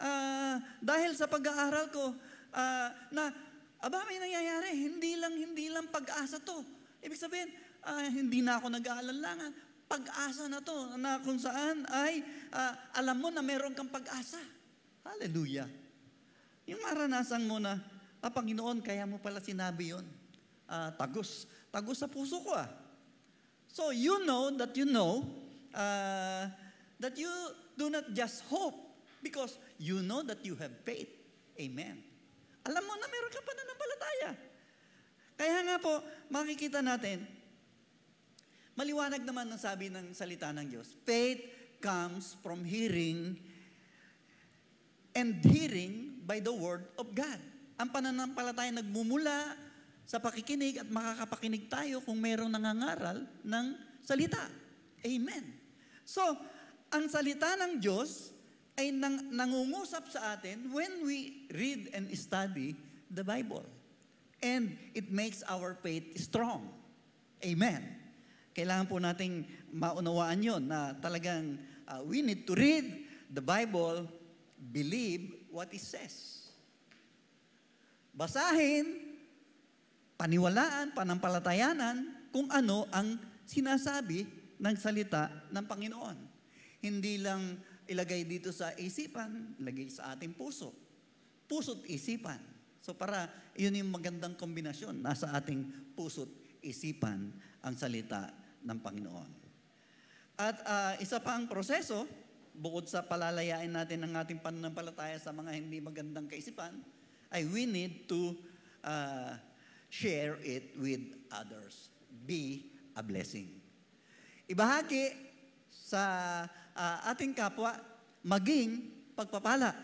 [0.00, 2.12] Ah, dahil sa pag-aaral ko,
[2.52, 3.32] ah, na,
[3.80, 4.70] aba, may nangyayari.
[4.76, 6.64] Hindi lang, hindi lang pag-asa to.
[7.00, 7.50] Ibig sabihin,
[7.84, 9.52] ah, hindi na ako nag-aalalangan.
[9.90, 12.22] Pag-asa na to, na kung saan ay,
[12.54, 14.38] ah, alam mo na meron kang pag-asa.
[15.02, 15.66] Hallelujah.
[16.68, 17.80] Yung maranasan mo na,
[18.20, 20.06] ah, Panginoon, kaya mo pala sinabi yon.
[20.70, 21.50] Ah, tagos.
[21.74, 22.70] Tagos sa puso ko ah.
[23.70, 25.22] So you know that you know
[25.70, 26.50] uh,
[26.98, 27.30] that you
[27.78, 28.74] do not just hope
[29.22, 31.10] because you know that you have faith.
[31.54, 32.02] Amen.
[32.66, 33.69] Alam mo na meron kang pananampalataya.
[35.40, 37.24] Kaya nga po, makikita natin,
[38.76, 40.92] maliwanag naman ang sabi ng salita ng Diyos.
[41.08, 41.40] Faith
[41.80, 43.40] comes from hearing
[45.16, 47.40] and hearing by the word of God.
[47.80, 49.56] Ang pananampalataya nagmumula
[50.04, 53.66] sa pakikinig at makakapakinig tayo kung mayroong nangangaral ng
[54.04, 54.44] salita.
[55.00, 55.56] Amen.
[56.04, 56.20] So,
[56.92, 58.36] ang salita ng Diyos
[58.76, 62.76] ay nang, nangungusap sa atin when we read and study
[63.08, 63.79] the Bible.
[64.40, 66.72] And it makes our faith strong.
[67.44, 67.84] Amen.
[68.56, 72.84] Kailangan po nating maunawaan yon na talagang uh, we need to read
[73.30, 74.08] the Bible,
[74.58, 76.48] believe what it says.
[78.10, 79.16] Basahin,
[80.18, 84.26] paniwalaan, panampalatayanan kung ano ang sinasabi
[84.60, 86.16] ng salita ng Panginoon.
[86.82, 90.74] Hindi lang ilagay dito sa isipan, ilagay sa ating puso.
[91.46, 92.49] Puso't isipan.
[92.80, 95.04] So para yun yung magandang kombinasyon.
[95.04, 96.32] Nasa ating puso't
[96.64, 97.28] isipan
[97.60, 98.32] ang salita
[98.64, 99.30] ng Panginoon.
[100.40, 102.08] At ah, isa pa ang proseso,
[102.56, 106.80] bukod sa palalayain natin ang ating pananampalataya sa mga hindi magandang kaisipan,
[107.28, 108.32] ay we need to
[108.80, 109.36] ah,
[109.92, 111.92] share it with others.
[112.24, 113.60] Be a blessing.
[114.48, 115.12] Ibahagi
[115.68, 116.02] sa
[116.72, 117.76] ah, ating kapwa,
[118.24, 119.76] maging pagpapala.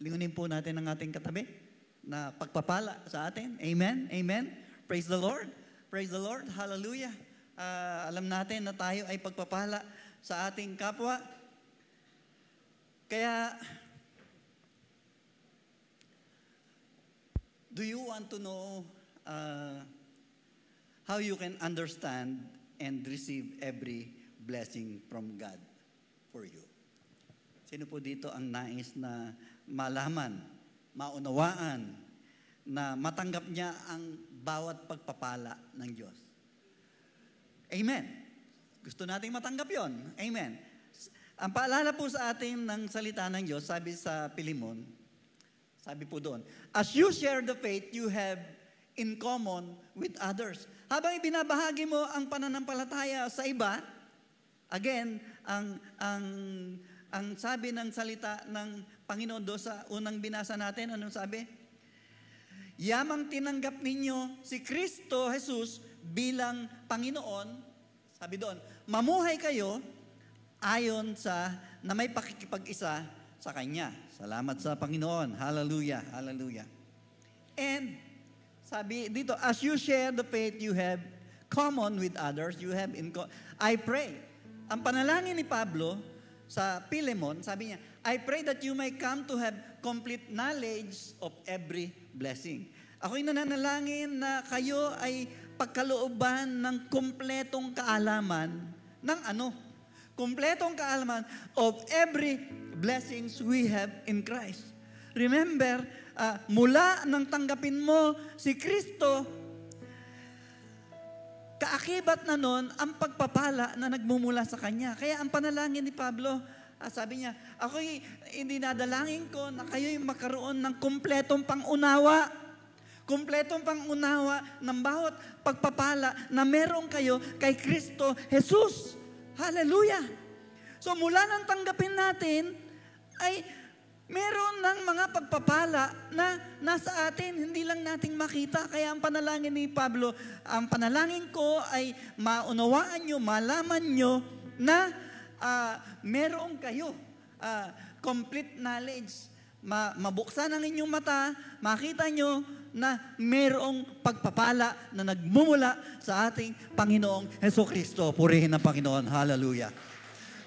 [0.00, 1.63] Lingunin po natin ang ating katabi
[2.04, 3.56] na pagpapala sa atin.
[3.60, 4.08] Amen?
[4.12, 4.52] Amen?
[4.84, 5.48] Praise the Lord.
[5.88, 6.48] Praise the Lord.
[6.52, 7.12] Hallelujah.
[7.58, 9.82] ah, alam natin na tayo ay pagpapala
[10.24, 11.20] sa ating kapwa.
[13.06, 13.54] Kaya,
[17.70, 18.82] do you want to know
[19.28, 19.84] uh,
[21.04, 22.40] how you can understand
[22.80, 24.10] and receive every
[24.48, 25.60] blessing from God
[26.32, 26.64] for you?
[27.68, 29.36] Sino po dito ang nais na
[29.68, 30.40] malaman,
[30.94, 31.94] maunawaan,
[32.64, 36.16] na matanggap niya ang bawat pagpapala ng Diyos?
[37.68, 38.08] Amen.
[38.80, 39.92] Gusto nating matanggap yon.
[40.16, 40.56] Amen.
[41.34, 44.80] Ang paalala po sa atin ng salita ng Diyos, sabi sa Pilimon,
[45.84, 46.40] sabi po doon,
[46.72, 48.40] as you share the faith you have
[48.94, 50.70] in common with others.
[50.86, 53.82] Habang ibinabahagi mo ang pananampalataya sa iba,
[54.70, 56.24] again, ang ang
[57.14, 61.44] ang sabi ng salita ng Panginoon do sa unang binasa natin, anong sabi?
[62.80, 67.48] Yamang tinanggap ninyo si Kristo Jesus bilang Panginoon,
[68.16, 69.78] sabi doon, mamuhay kayo
[70.58, 71.52] ayon sa
[71.84, 73.04] na may pakikipag-isa
[73.36, 73.92] sa Kanya.
[74.16, 75.36] Salamat sa Panginoon.
[75.36, 76.00] Hallelujah.
[76.08, 76.64] Hallelujah.
[77.60, 77.94] And
[78.64, 80.98] sabi dito, as you share the faith you have
[81.52, 83.28] common with others, you have in co-
[83.60, 84.16] I pray.
[84.72, 86.00] Ang panalangin ni Pablo
[86.48, 91.32] sa Pilemon, sabi niya, I pray that you may come to have complete knowledge of
[91.48, 92.68] every blessing.
[93.00, 95.24] Ako'y nananalangin na kayo ay
[95.56, 98.60] pagkalooban ng kumpletong kaalaman
[99.00, 99.56] ng ano?
[100.12, 101.24] Kumpletong kaalaman
[101.56, 102.36] of every
[102.76, 104.68] blessings we have in Christ.
[105.16, 109.24] Remember, uh, mula nang tanggapin mo si Kristo,
[111.56, 114.92] kaakibat na nun ang pagpapala na nagmumula sa Kanya.
[114.92, 116.44] Kaya ang panalangin ni Pablo,
[116.84, 118.04] ah, sabi niya, ako'y
[118.36, 122.28] hindi nadalangin ko na kayo'y makaroon ng kumpletong pangunawa.
[123.04, 128.96] Kumpletong pangunawa ng bawat pagpapala na meron kayo kay Kristo Jesus.
[129.36, 130.04] Hallelujah!
[130.80, 132.56] So mula nang tanggapin natin,
[133.20, 133.44] ay
[134.08, 138.68] meron ng mga pagpapala na nasa atin, hindi lang nating makita.
[138.68, 140.12] Kaya ang panalangin ni Pablo,
[140.44, 144.12] ang panalangin ko ay maunawaan nyo, malaman nyo
[144.60, 145.03] na
[145.44, 146.96] uh, meron kayo
[147.44, 147.68] uh,
[148.00, 149.28] complete knowledge.
[149.64, 157.38] Ma- mabuksan ang inyong mata, makita nyo na merong pagpapala na nagmumula sa ating Panginoong
[157.40, 158.10] Heso Kristo.
[158.12, 159.08] Purihin ang Panginoon.
[159.08, 159.70] Hallelujah.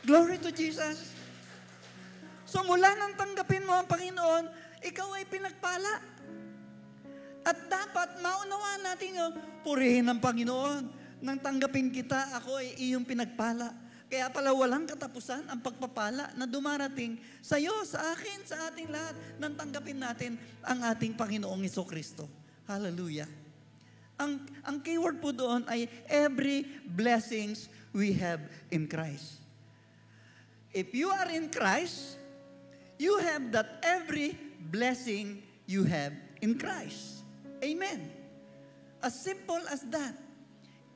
[0.04, 1.16] Glory to Jesus.
[2.44, 4.44] So mula nang tanggapin mo ang Panginoon,
[4.86, 5.94] ikaw ay pinagpala.
[7.48, 9.34] At dapat maunawaan natin yung
[9.64, 10.84] purihin ng Panginoon.
[11.24, 13.87] Nang tanggapin kita, ako ay iyong pinagpala.
[14.08, 19.15] Kaya pala walang katapusan ang pagpapala na dumarating sa iyo, sa akin, sa ating lahat,
[19.36, 22.24] nang tanggapin natin ang ating Panginoong Iso Kristo.
[22.63, 23.28] Hallelujah.
[24.15, 28.39] Ang, ang keyword po doon ay every blessings we have
[28.72, 29.43] in Christ.
[30.72, 32.15] If you are in Christ,
[32.96, 34.39] you have that every
[34.72, 37.28] blessing you have in Christ.
[37.60, 38.08] Amen.
[39.04, 40.15] As simple as that.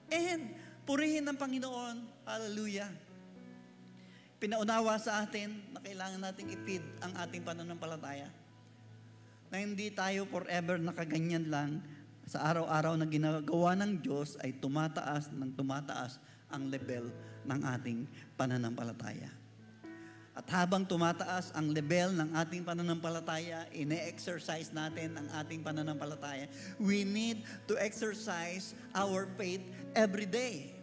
[0.07, 0.53] And
[0.87, 2.03] purihin ng Panginoon.
[2.25, 2.89] Hallelujah.
[4.41, 8.25] Pinaunawa sa atin na kailangan nating ipid ang ating pananampalataya.
[9.53, 11.77] Na hindi tayo forever nakaganyan lang
[12.25, 16.17] sa araw-araw na ginagawa ng Diyos ay tumataas ng tumataas
[16.49, 17.13] ang level
[17.45, 19.29] ng ating pananampalataya.
[20.33, 26.49] At habang tumataas ang level ng ating pananampalataya, ine-exercise natin ang ating pananampalataya,
[26.81, 29.61] we need to exercise our faith
[29.93, 30.80] every day.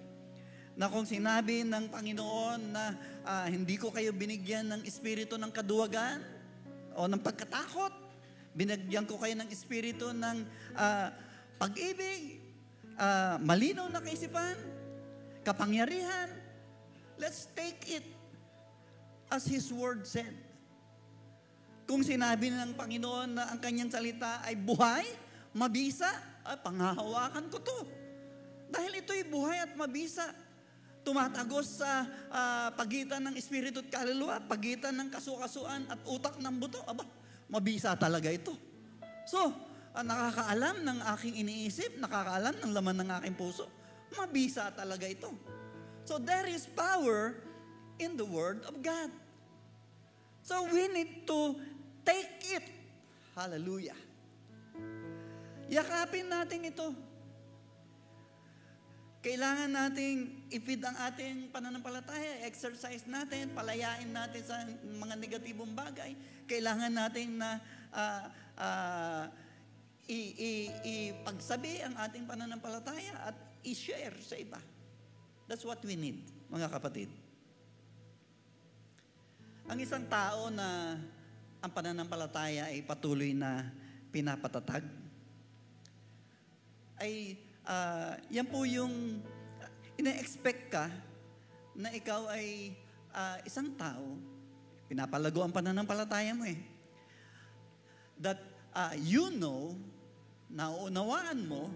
[0.78, 2.94] Na kung sinabi ng Panginoon na
[3.26, 6.22] uh, hindi ko kayo binigyan ng espiritu ng kaduwagan
[6.94, 7.90] o ng pagkatakot,
[8.54, 10.46] binigyan ko kayo ng espiritu ng
[10.78, 11.10] uh,
[11.58, 12.38] pag-ibig,
[12.94, 14.54] uh, malinaw na kaisipan,
[15.42, 16.30] kapangyarihan.
[17.18, 18.06] Let's take it
[19.34, 20.30] as His Word said.
[21.90, 25.02] Kung sinabi ng Panginoon na ang kanyang salita ay buhay,
[25.58, 26.06] mabisa,
[26.46, 27.78] ay panghahawakan ko to.
[28.70, 30.46] Dahil ito'y buhay at mabisa.
[31.08, 36.84] Tumatagos sa uh, pagitan ng espiritu at kaluluwa, pagitan ng kasukasuan at utak ng buto.
[36.84, 37.08] Aba,
[37.48, 38.52] mabisa talaga ito.
[39.24, 39.48] So,
[39.96, 43.64] uh, nakakaalam ng aking iniisip, nakakaalam ng laman ng aking puso.
[44.20, 45.32] Mabisa talaga ito.
[46.04, 47.36] So there is power
[48.00, 49.12] in the Word of God.
[50.40, 51.56] So we need to
[52.04, 52.64] take it.
[53.36, 53.96] Hallelujah.
[55.68, 56.96] Yakapin natin ito.
[59.28, 66.16] Kailangan nating ipid ang ating pananampalataya, exercise natin, palayain natin sa mga negatibong bagay.
[66.48, 67.60] Kailangan nating na
[67.92, 68.24] uh,
[68.56, 69.24] uh,
[70.80, 73.36] ipagsabi ang ating pananampalataya at
[73.68, 74.56] i-share sa iba.
[75.44, 77.12] That's what we need, mga kapatid.
[79.68, 80.96] Ang isang tao na
[81.60, 83.68] ang pananampalataya ay patuloy na
[84.08, 84.88] pinapatatag,
[86.96, 87.36] ay
[87.68, 89.20] uh, yan po yung
[90.00, 90.88] ina-expect ka
[91.76, 92.74] na ikaw ay
[93.12, 94.16] uh, isang tao,
[94.88, 96.58] pinapalago ang pananampalataya mo eh.
[98.18, 98.40] That
[98.74, 99.76] uh, you know,
[100.50, 101.70] nauunawaan mo,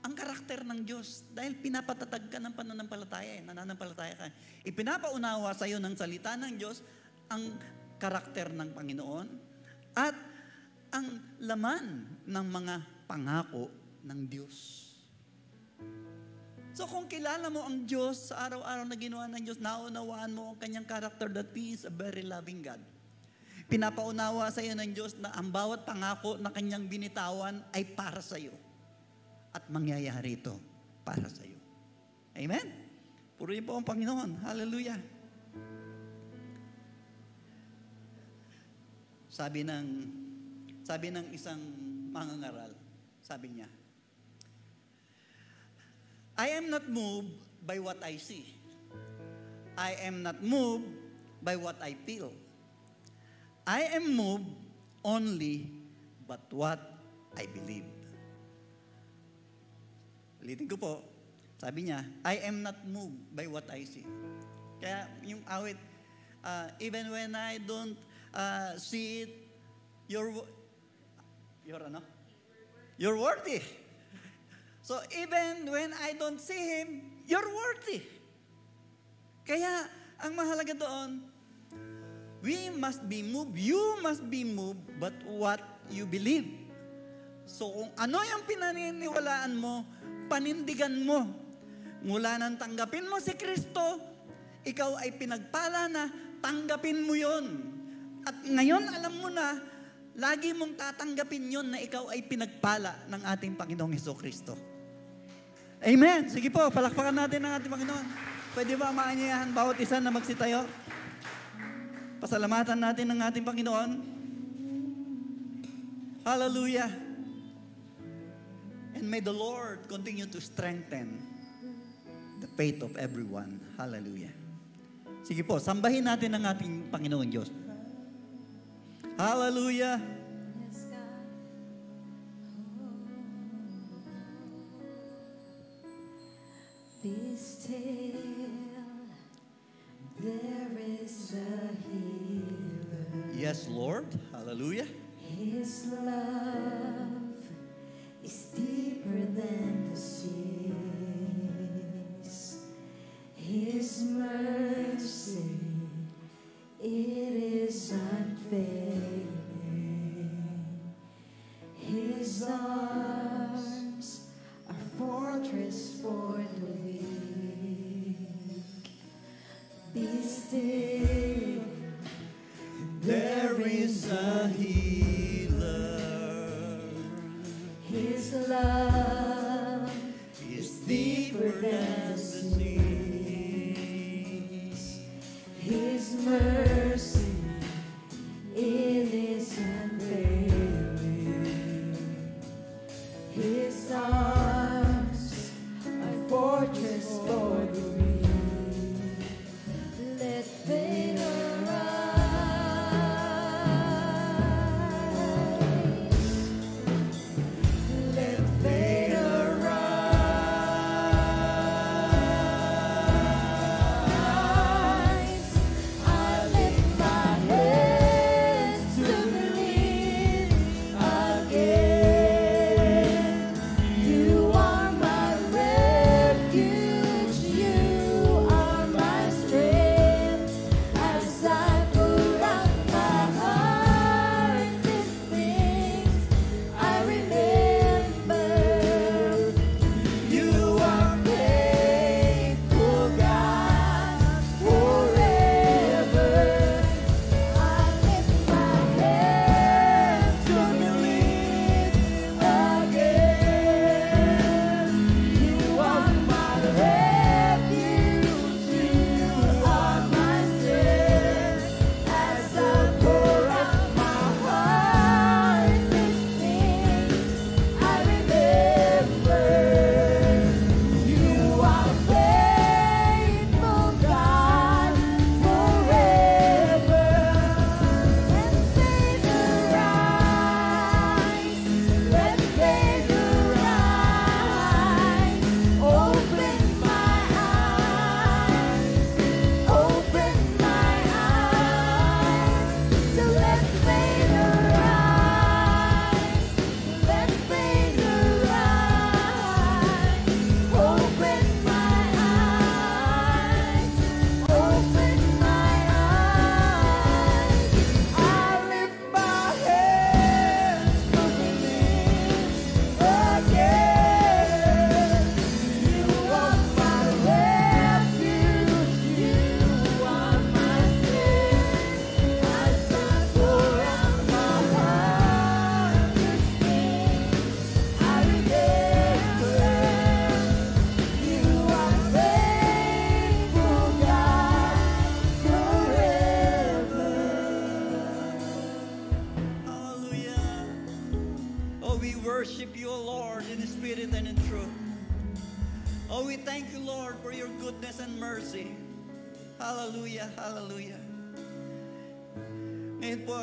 [0.00, 1.24] ang karakter ng Diyos.
[1.32, 4.26] Dahil pinapatatag ka ng pananampalataya, eh, nananampalataya ka.
[4.64, 6.80] Ipinapaunawa sa iyo ng salita ng Diyos
[7.28, 7.56] ang
[8.00, 9.28] karakter ng Panginoon
[9.92, 10.16] at
[10.90, 12.74] ang laman ng mga
[13.04, 14.86] pangako ng Diyos.
[16.70, 20.58] So kung kilala mo ang Diyos sa araw-araw na ginawa ng Diyos, naunawaan mo ang
[20.58, 22.80] kanyang character that He is a very loving God.
[23.70, 28.38] Pinapaunawa sa iyo ng Diyos na ang bawat pangako na kanyang binitawan ay para sa
[28.38, 28.54] iyo.
[29.50, 30.58] At mangyayari ito
[31.06, 31.58] para sa iyo.
[32.34, 32.66] Amen?
[33.38, 34.42] Purihin po ang Panginoon.
[34.42, 34.98] Hallelujah.
[39.30, 39.86] Sabi ng
[40.82, 41.62] sabi ng isang
[42.10, 42.74] mangangaral,
[43.22, 43.70] sabi niya,
[46.40, 47.36] I am not moved
[47.68, 48.48] by what I see.
[49.76, 50.88] I am not moved
[51.44, 52.32] by what I feel.
[53.68, 54.48] I am moved
[55.04, 55.68] only
[56.24, 56.80] but what
[57.36, 57.84] I believe.
[60.40, 61.04] Ulitin ko po,
[61.60, 64.08] sabi niya, I am not moved by what I see.
[64.80, 65.76] Kaya yung awit,
[66.40, 68.00] uh, even when I don't
[68.32, 69.32] uh, see it,
[70.08, 70.32] you're,
[71.68, 72.00] you're ano?
[72.96, 73.60] You're worthy.
[74.80, 78.00] So even when I don't see Him, you're worthy.
[79.44, 79.86] Kaya
[80.20, 81.24] ang mahalaga doon,
[82.40, 85.60] we must be moved, you must be moved, but what
[85.92, 86.48] you believe.
[87.44, 89.84] So kung ano yung pinaniniwalaan mo,
[90.30, 91.28] panindigan mo.
[92.00, 94.00] Mula nang tanggapin mo si Kristo,
[94.64, 96.08] ikaw ay pinagpala na
[96.40, 97.46] tanggapin mo yon.
[98.24, 99.60] At ngayon alam mo na,
[100.16, 104.69] lagi mong tatanggapin yon na ikaw ay pinagpala ng ating Panginoong Heso Kristo.
[105.80, 106.28] Amen.
[106.28, 108.06] Sige po, palakpakan natin ang ating Panginoon.
[108.52, 110.68] Pwede ba maanyayahan bawat isa na magsitayo?
[112.20, 113.90] Pasalamatan natin ng ating Panginoon.
[116.20, 116.92] Hallelujah.
[118.92, 121.16] And may the Lord continue to strengthen
[122.44, 123.56] the faith of everyone.
[123.80, 124.36] Hallelujah.
[125.24, 127.48] Sige po, sambahin natin ang ating Panginoon Diyos.
[129.16, 130.19] Hallelujah.
[143.34, 144.06] Yes, Lord.
[144.32, 144.86] Hallelujah.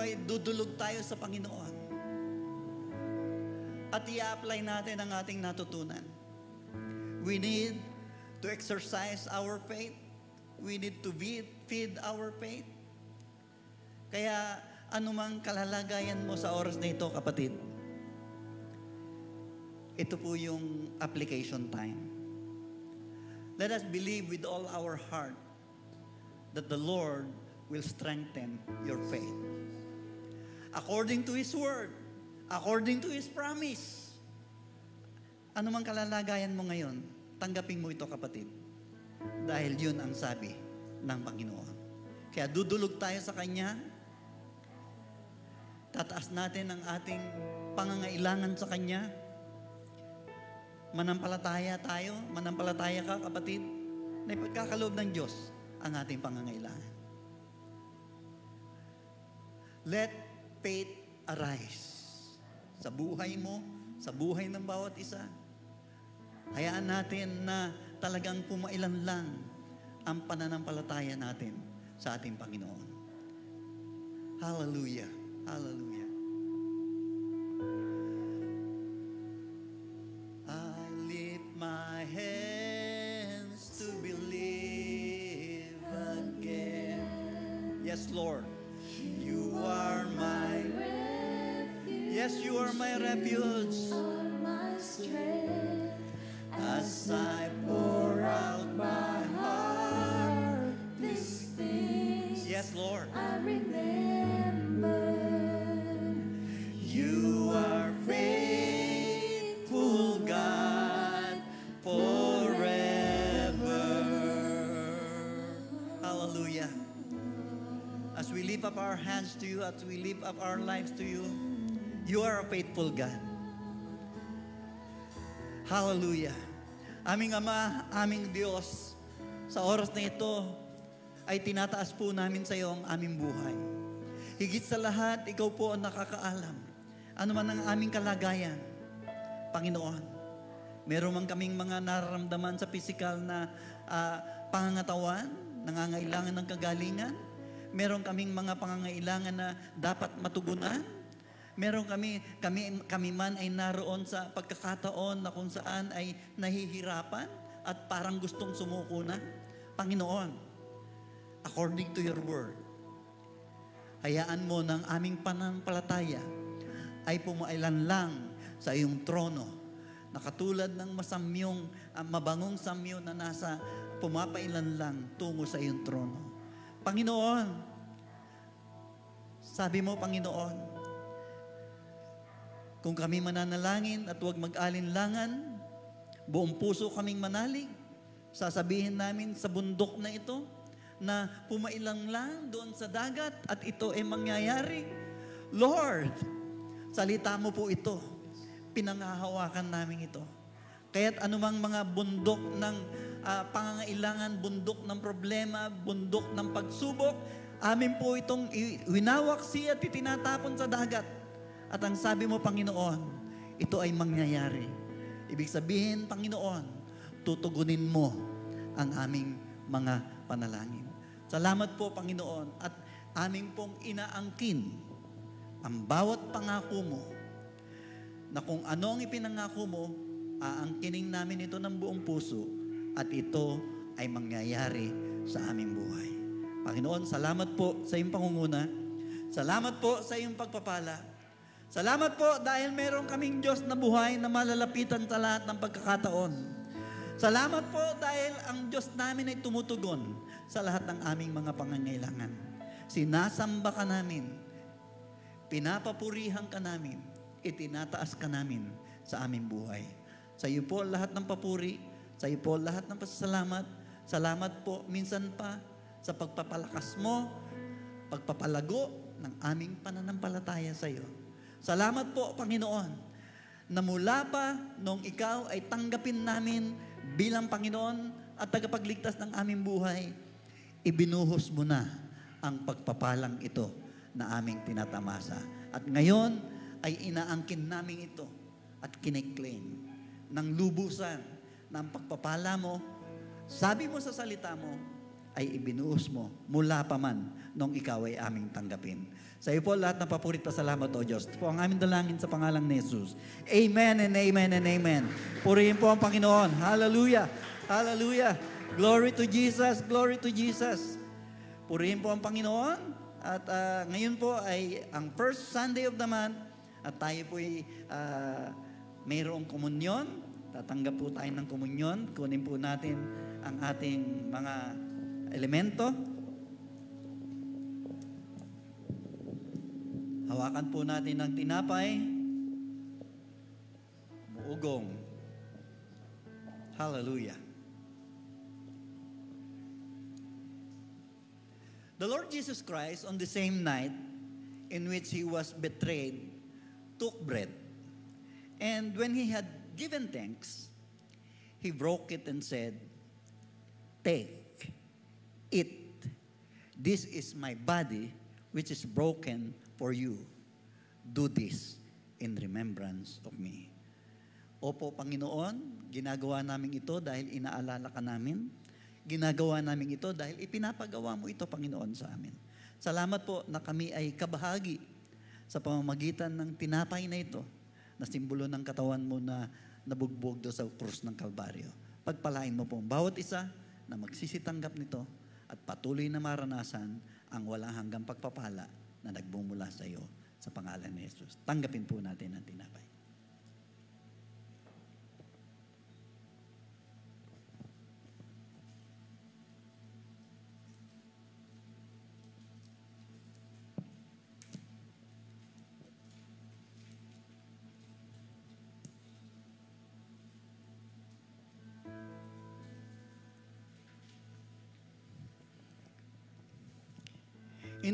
[0.07, 1.73] Ay dudulog tayo sa Panginoon.
[3.91, 6.03] At i-apply natin ang ating natutunan.
[7.27, 7.75] We need
[8.39, 9.95] to exercise our faith.
[10.63, 12.67] We need to feed, feed our faith.
[14.07, 14.63] Kaya
[14.95, 17.51] anumang kalalagayan mo sa oras na ito, kapatid,
[19.99, 21.99] ito po yung application time.
[23.59, 25.35] Let us believe with all our heart
[26.53, 27.27] that the Lord
[27.67, 29.35] will strengthen your faith.
[30.77, 31.89] According to His Word,
[32.53, 34.13] according to His promise.
[35.57, 37.01] Ano mang kalalagayan mo ngayon,
[37.41, 38.45] tanggapin mo ito kapatid.
[39.49, 40.53] Dahil yun ang sabi
[41.01, 41.73] ng Panginoon.
[42.29, 43.73] Kaya dudulog tayo sa Kanya,
[45.89, 47.21] tataas natin ang ating
[47.73, 49.09] pangangailangan sa Kanya,
[50.93, 53.65] manampalataya tayo, manampalataya ka kapatid,
[54.29, 55.49] na ipagkakaloob ng Diyos
[55.81, 56.93] ang ating pangangailangan.
[59.87, 60.26] Let
[60.67, 60.91] faith
[61.31, 62.11] arise
[62.83, 63.63] sa buhay mo,
[64.03, 65.23] sa buhay ng bawat isa.
[66.59, 67.71] Hayaan natin na
[68.03, 69.31] talagang pumailan lang
[70.03, 71.55] ang pananampalataya natin
[71.95, 72.83] sa ating Panginoon.
[74.43, 75.07] Hallelujah.
[75.47, 76.11] Hallelujah.
[80.51, 87.07] I lift my hands to believe again.
[87.87, 88.56] Yes, Lord.
[92.27, 93.89] Yes, you are my refuge.
[94.43, 95.95] My strength,
[96.51, 100.73] as I pour out my heart.
[102.45, 103.07] Yes, Lord.
[103.15, 105.15] I remember.
[106.83, 111.41] You are faithful, God,
[111.81, 112.57] forever.
[116.01, 116.69] Hallelujah.
[118.17, 121.05] As we lift up our hands to you, as we lift up our lives to
[121.05, 121.46] you,
[122.07, 123.19] you are a faithful God.
[125.67, 126.35] Hallelujah.
[127.03, 128.95] Aming Ama, aming Diyos,
[129.51, 130.47] sa oras na ito,
[131.27, 133.55] ay tinataas po namin sa iyo ang aming buhay.
[134.39, 136.55] Higit sa lahat, ikaw po ang nakakaalam.
[137.19, 138.55] Ano man ang aming kalagayan,
[139.51, 140.03] Panginoon.
[140.87, 143.51] Meron man kaming mga nararamdaman sa physical na
[143.91, 144.23] ah,
[144.55, 145.27] pangangatawan,
[145.67, 147.15] nangangailangan ng kagalingan.
[147.75, 150.79] Meron kaming mga pangangailangan na dapat matugunan.
[151.57, 157.25] Meron kami, kami, kami man ay naroon sa pagkakataon na kung saan ay nahihirapan
[157.65, 159.17] at parang gustong sumuko na.
[159.73, 160.37] Panginoon,
[161.41, 162.53] according to your word,
[164.05, 166.21] hayaan mo ng aming pananampalataya
[167.09, 168.11] ay pumailan lang
[168.61, 169.49] sa iyong trono
[170.13, 173.57] na katulad ng masamyong, ah, mabangong samyo na nasa
[173.97, 176.17] pumapailan lang tungo sa iyong trono.
[176.85, 177.47] Panginoon,
[179.41, 180.66] sabi mo, Panginoon,
[182.87, 185.59] kung kami mananalangin at huwag mag-alinlangan,
[186.23, 187.67] buong puso kaming manalig,
[188.31, 190.47] sasabihin namin sa bundok na ito
[190.95, 194.87] na pumailang lang doon sa dagat at ito ay mangyayari.
[195.51, 196.15] Lord,
[196.95, 197.99] salita mo po ito.
[198.71, 200.23] Pinangahawakan namin ito.
[200.95, 202.75] Kaya't anumang mga bundok ng
[203.27, 207.19] ah, pangangailangan, bundok ng problema, bundok ng pagsubok,
[207.59, 211.16] amin po itong i- winawaksi at itinatapon sa dagat.
[211.67, 212.99] At ang sabi mo, Panginoon,
[213.59, 214.67] ito ay mangyayari.
[215.27, 216.63] Ibig sabihin, Panginoon,
[217.27, 218.15] tutugunin mo
[218.79, 219.35] ang aming
[219.67, 219.99] mga
[220.31, 220.87] panalangin.
[221.27, 222.71] Salamat po, Panginoon, at
[223.19, 224.71] aming pong inaangkin
[225.65, 227.03] ang bawat pangako mo
[228.31, 229.85] na kung ano ang ipinangako mo,
[230.37, 232.45] aangkinin namin ito ng buong puso
[232.93, 233.57] at ito
[233.97, 234.93] ay mangyayari
[235.25, 236.09] sa aming buhay.
[236.63, 238.69] Panginoon, salamat po sa iyong pangunguna.
[239.33, 241.16] Salamat po sa iyong pagpapala.
[241.67, 246.33] Salamat po dahil meron kaming Diyos na buhay na malalapitan sa lahat ng pagkakataon.
[247.19, 250.15] Salamat po dahil ang Diyos namin ay tumutugon
[250.47, 252.31] sa lahat ng aming mga pangangailangan.
[252.87, 254.31] Sinasamba ka namin,
[255.51, 257.03] pinapapurihan ka namin,
[257.43, 258.71] itinataas ka namin
[259.03, 259.83] sa aming buhay.
[260.39, 261.83] Sa iyo po lahat ng papuri,
[262.15, 263.65] sa iyo po lahat ng pasasalamat.
[264.07, 265.59] Salamat po minsan pa
[265.99, 267.27] sa pagpapalakas mo,
[268.07, 271.16] pagpapalago ng aming pananampalataya sa iyo.
[271.67, 272.95] Salamat po, Panginoon,
[273.67, 276.71] na mula pa nung ikaw ay tanggapin namin
[277.19, 280.15] bilang Panginoon at tagapagligtas ng aming buhay,
[280.87, 281.83] ibinuhos mo na
[282.39, 283.67] ang pagpapalang ito
[284.15, 285.43] na aming tinatamasa.
[285.75, 286.39] At ngayon
[286.87, 288.31] ay inaangkin namin ito
[288.79, 289.91] at kiniklaim
[290.31, 291.19] ng lubusan
[291.67, 292.79] ng pagpapala mo,
[293.43, 294.71] sabi mo sa salita mo,
[295.35, 299.03] ay ibinuhos mo mula pa man nung ikaw ay aming tanggapin.
[299.37, 301.29] Sa iyo po lahat ng papurit pa salamat o Diyos.
[301.29, 303.13] Ito po ang aming dalangin sa pangalang ni Jesus.
[303.45, 305.05] Amen and amen and amen.
[305.45, 306.57] Purihin po ang Panginoon.
[306.57, 307.29] Hallelujah.
[307.69, 308.33] Hallelujah.
[308.73, 309.85] Glory to Jesus.
[309.85, 310.97] Glory to Jesus.
[311.69, 312.81] Purihin po ang Panginoon.
[313.21, 316.37] At ah, ngayon po ay ang first Sunday of the month.
[316.81, 317.61] At tayo po ay
[317.93, 318.49] ah,
[319.05, 320.09] mayroong komunyon.
[320.49, 321.97] Tatanggap po tayo ng komunyon.
[322.17, 322.97] Kunin po natin
[323.45, 324.53] ang ating mga
[325.29, 326.16] elemento.
[330.27, 332.03] Hawakan po natin ng tinapay.
[334.35, 334.91] Muugong.
[336.75, 337.39] Hallelujah.
[341.97, 343.95] The Lord Jesus Christ, on the same night
[344.69, 346.29] in which he was betrayed,
[346.99, 347.49] took bread.
[348.59, 349.47] And when he had
[349.79, 350.69] given thanks,
[351.57, 352.75] he broke it and said,
[354.03, 354.71] Take,
[355.49, 355.87] eat.
[356.77, 358.13] This is my body,
[358.51, 360.17] which is broken for you.
[361.05, 361.77] Do this
[362.17, 363.69] in remembrance of me.
[364.57, 368.49] Opo, Panginoon, ginagawa namin ito dahil inaalala ka namin.
[369.07, 372.33] Ginagawa namin ito dahil ipinapagawa mo ito, Panginoon, sa amin.
[372.81, 374.81] Salamat po na kami ay kabahagi
[375.47, 377.45] sa pamamagitan ng tinapay na ito
[377.95, 379.47] na simbolo ng katawan mo na
[379.87, 381.71] nabugbog do sa krus ng Kalbaryo.
[382.03, 383.47] Pagpalain mo po ang bawat isa
[383.87, 385.07] na magsisitanggap nito
[385.47, 386.99] at patuloy na maranasan
[387.31, 388.67] ang walang hanggang pagpapala
[389.07, 390.03] na nagbumula sa iyo
[390.35, 391.39] sa pangalan ni Jesus.
[391.47, 392.96] Tanggapin po natin ang tinapay.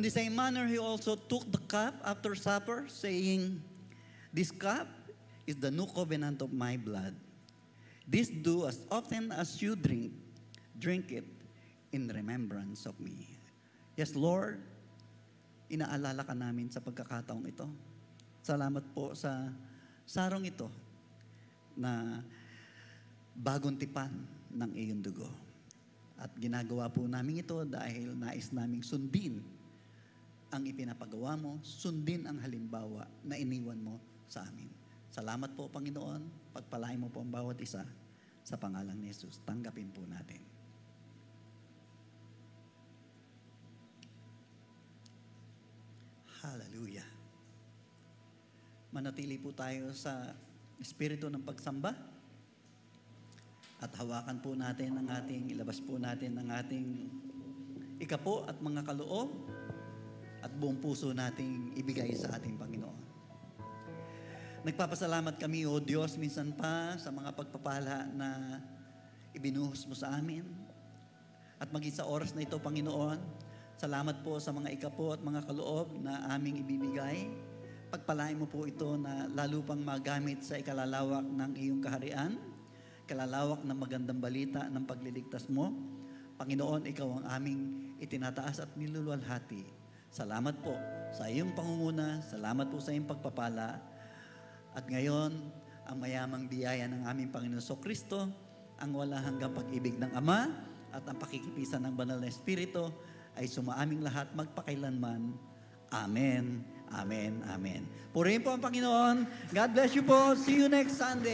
[0.04, 3.64] In the same manner, he also took the cup after supper, saying,
[4.36, 4.84] This cup
[5.48, 7.16] is the new covenant of my blood.
[8.04, 10.12] This do as often as you drink,
[10.76, 11.24] drink it
[11.96, 13.32] in remembrance of me.
[13.96, 14.60] Yes, Lord,
[15.72, 17.72] inaalala ka namin sa pagkakataong ito.
[18.44, 19.56] Salamat po sa
[20.04, 20.68] sarong ito
[21.80, 22.20] na
[23.40, 24.12] bagong tipan
[24.52, 25.32] ng iyong dugo.
[26.20, 29.63] At ginagawa po namin ito dahil nais naming sundin
[30.54, 33.98] ang ipinapagawa mo, sundin ang halimbawa na iniwan mo
[34.30, 34.70] sa amin.
[35.10, 36.54] Salamat po, Panginoon.
[36.54, 37.82] Pagpalain mo po ang bawat isa
[38.46, 39.42] sa pangalang ni Jesus.
[39.42, 40.42] Tanggapin po natin.
[46.44, 47.08] Hallelujah.
[48.94, 50.38] Manatili po tayo sa
[50.78, 51.98] espiritu ng pagsamba.
[53.82, 57.10] At hawakan po natin ang ating, ilabas po natin ang ating
[58.00, 59.30] ikapo at mga kaloob
[60.44, 63.00] at buong puso nating ibigay sa ating Panginoon.
[64.64, 68.60] Nagpapasalamat kami, O Diyos, minsan pa sa mga pagpapala na
[69.36, 70.44] ibinuhos mo sa amin.
[71.60, 73.20] At maging sa oras na ito, Panginoon,
[73.76, 77.28] salamat po sa mga ikapo at mga kaloob na aming ibibigay.
[77.92, 82.40] Pagpalain mo po ito na lalo pang magamit sa ikalalawak ng iyong kaharian,
[83.04, 85.76] kalalawak ng magandang balita ng pagliligtas mo.
[86.40, 87.60] Panginoon, ikaw ang aming
[88.00, 89.83] itinataas at niluluwalhati.
[90.14, 90.78] Salamat po
[91.10, 93.82] sa iyong pangunguna, salamat po sa iyong pagpapala.
[94.78, 95.34] At ngayon,
[95.90, 98.30] ang mayamang biyaya ng aming Panginoon So Kristo,
[98.78, 100.54] ang wala hanggang pag-ibig ng Ama
[100.94, 102.94] at ang pakikipisan ng Banal na Espiritu
[103.34, 105.34] ay sumaaming lahat magpakailanman.
[105.90, 106.62] Amen,
[106.94, 107.90] Amen, Amen.
[108.14, 109.26] Purihin po ang Panginoon.
[109.50, 110.38] God bless you po.
[110.38, 111.32] See you next Sunday.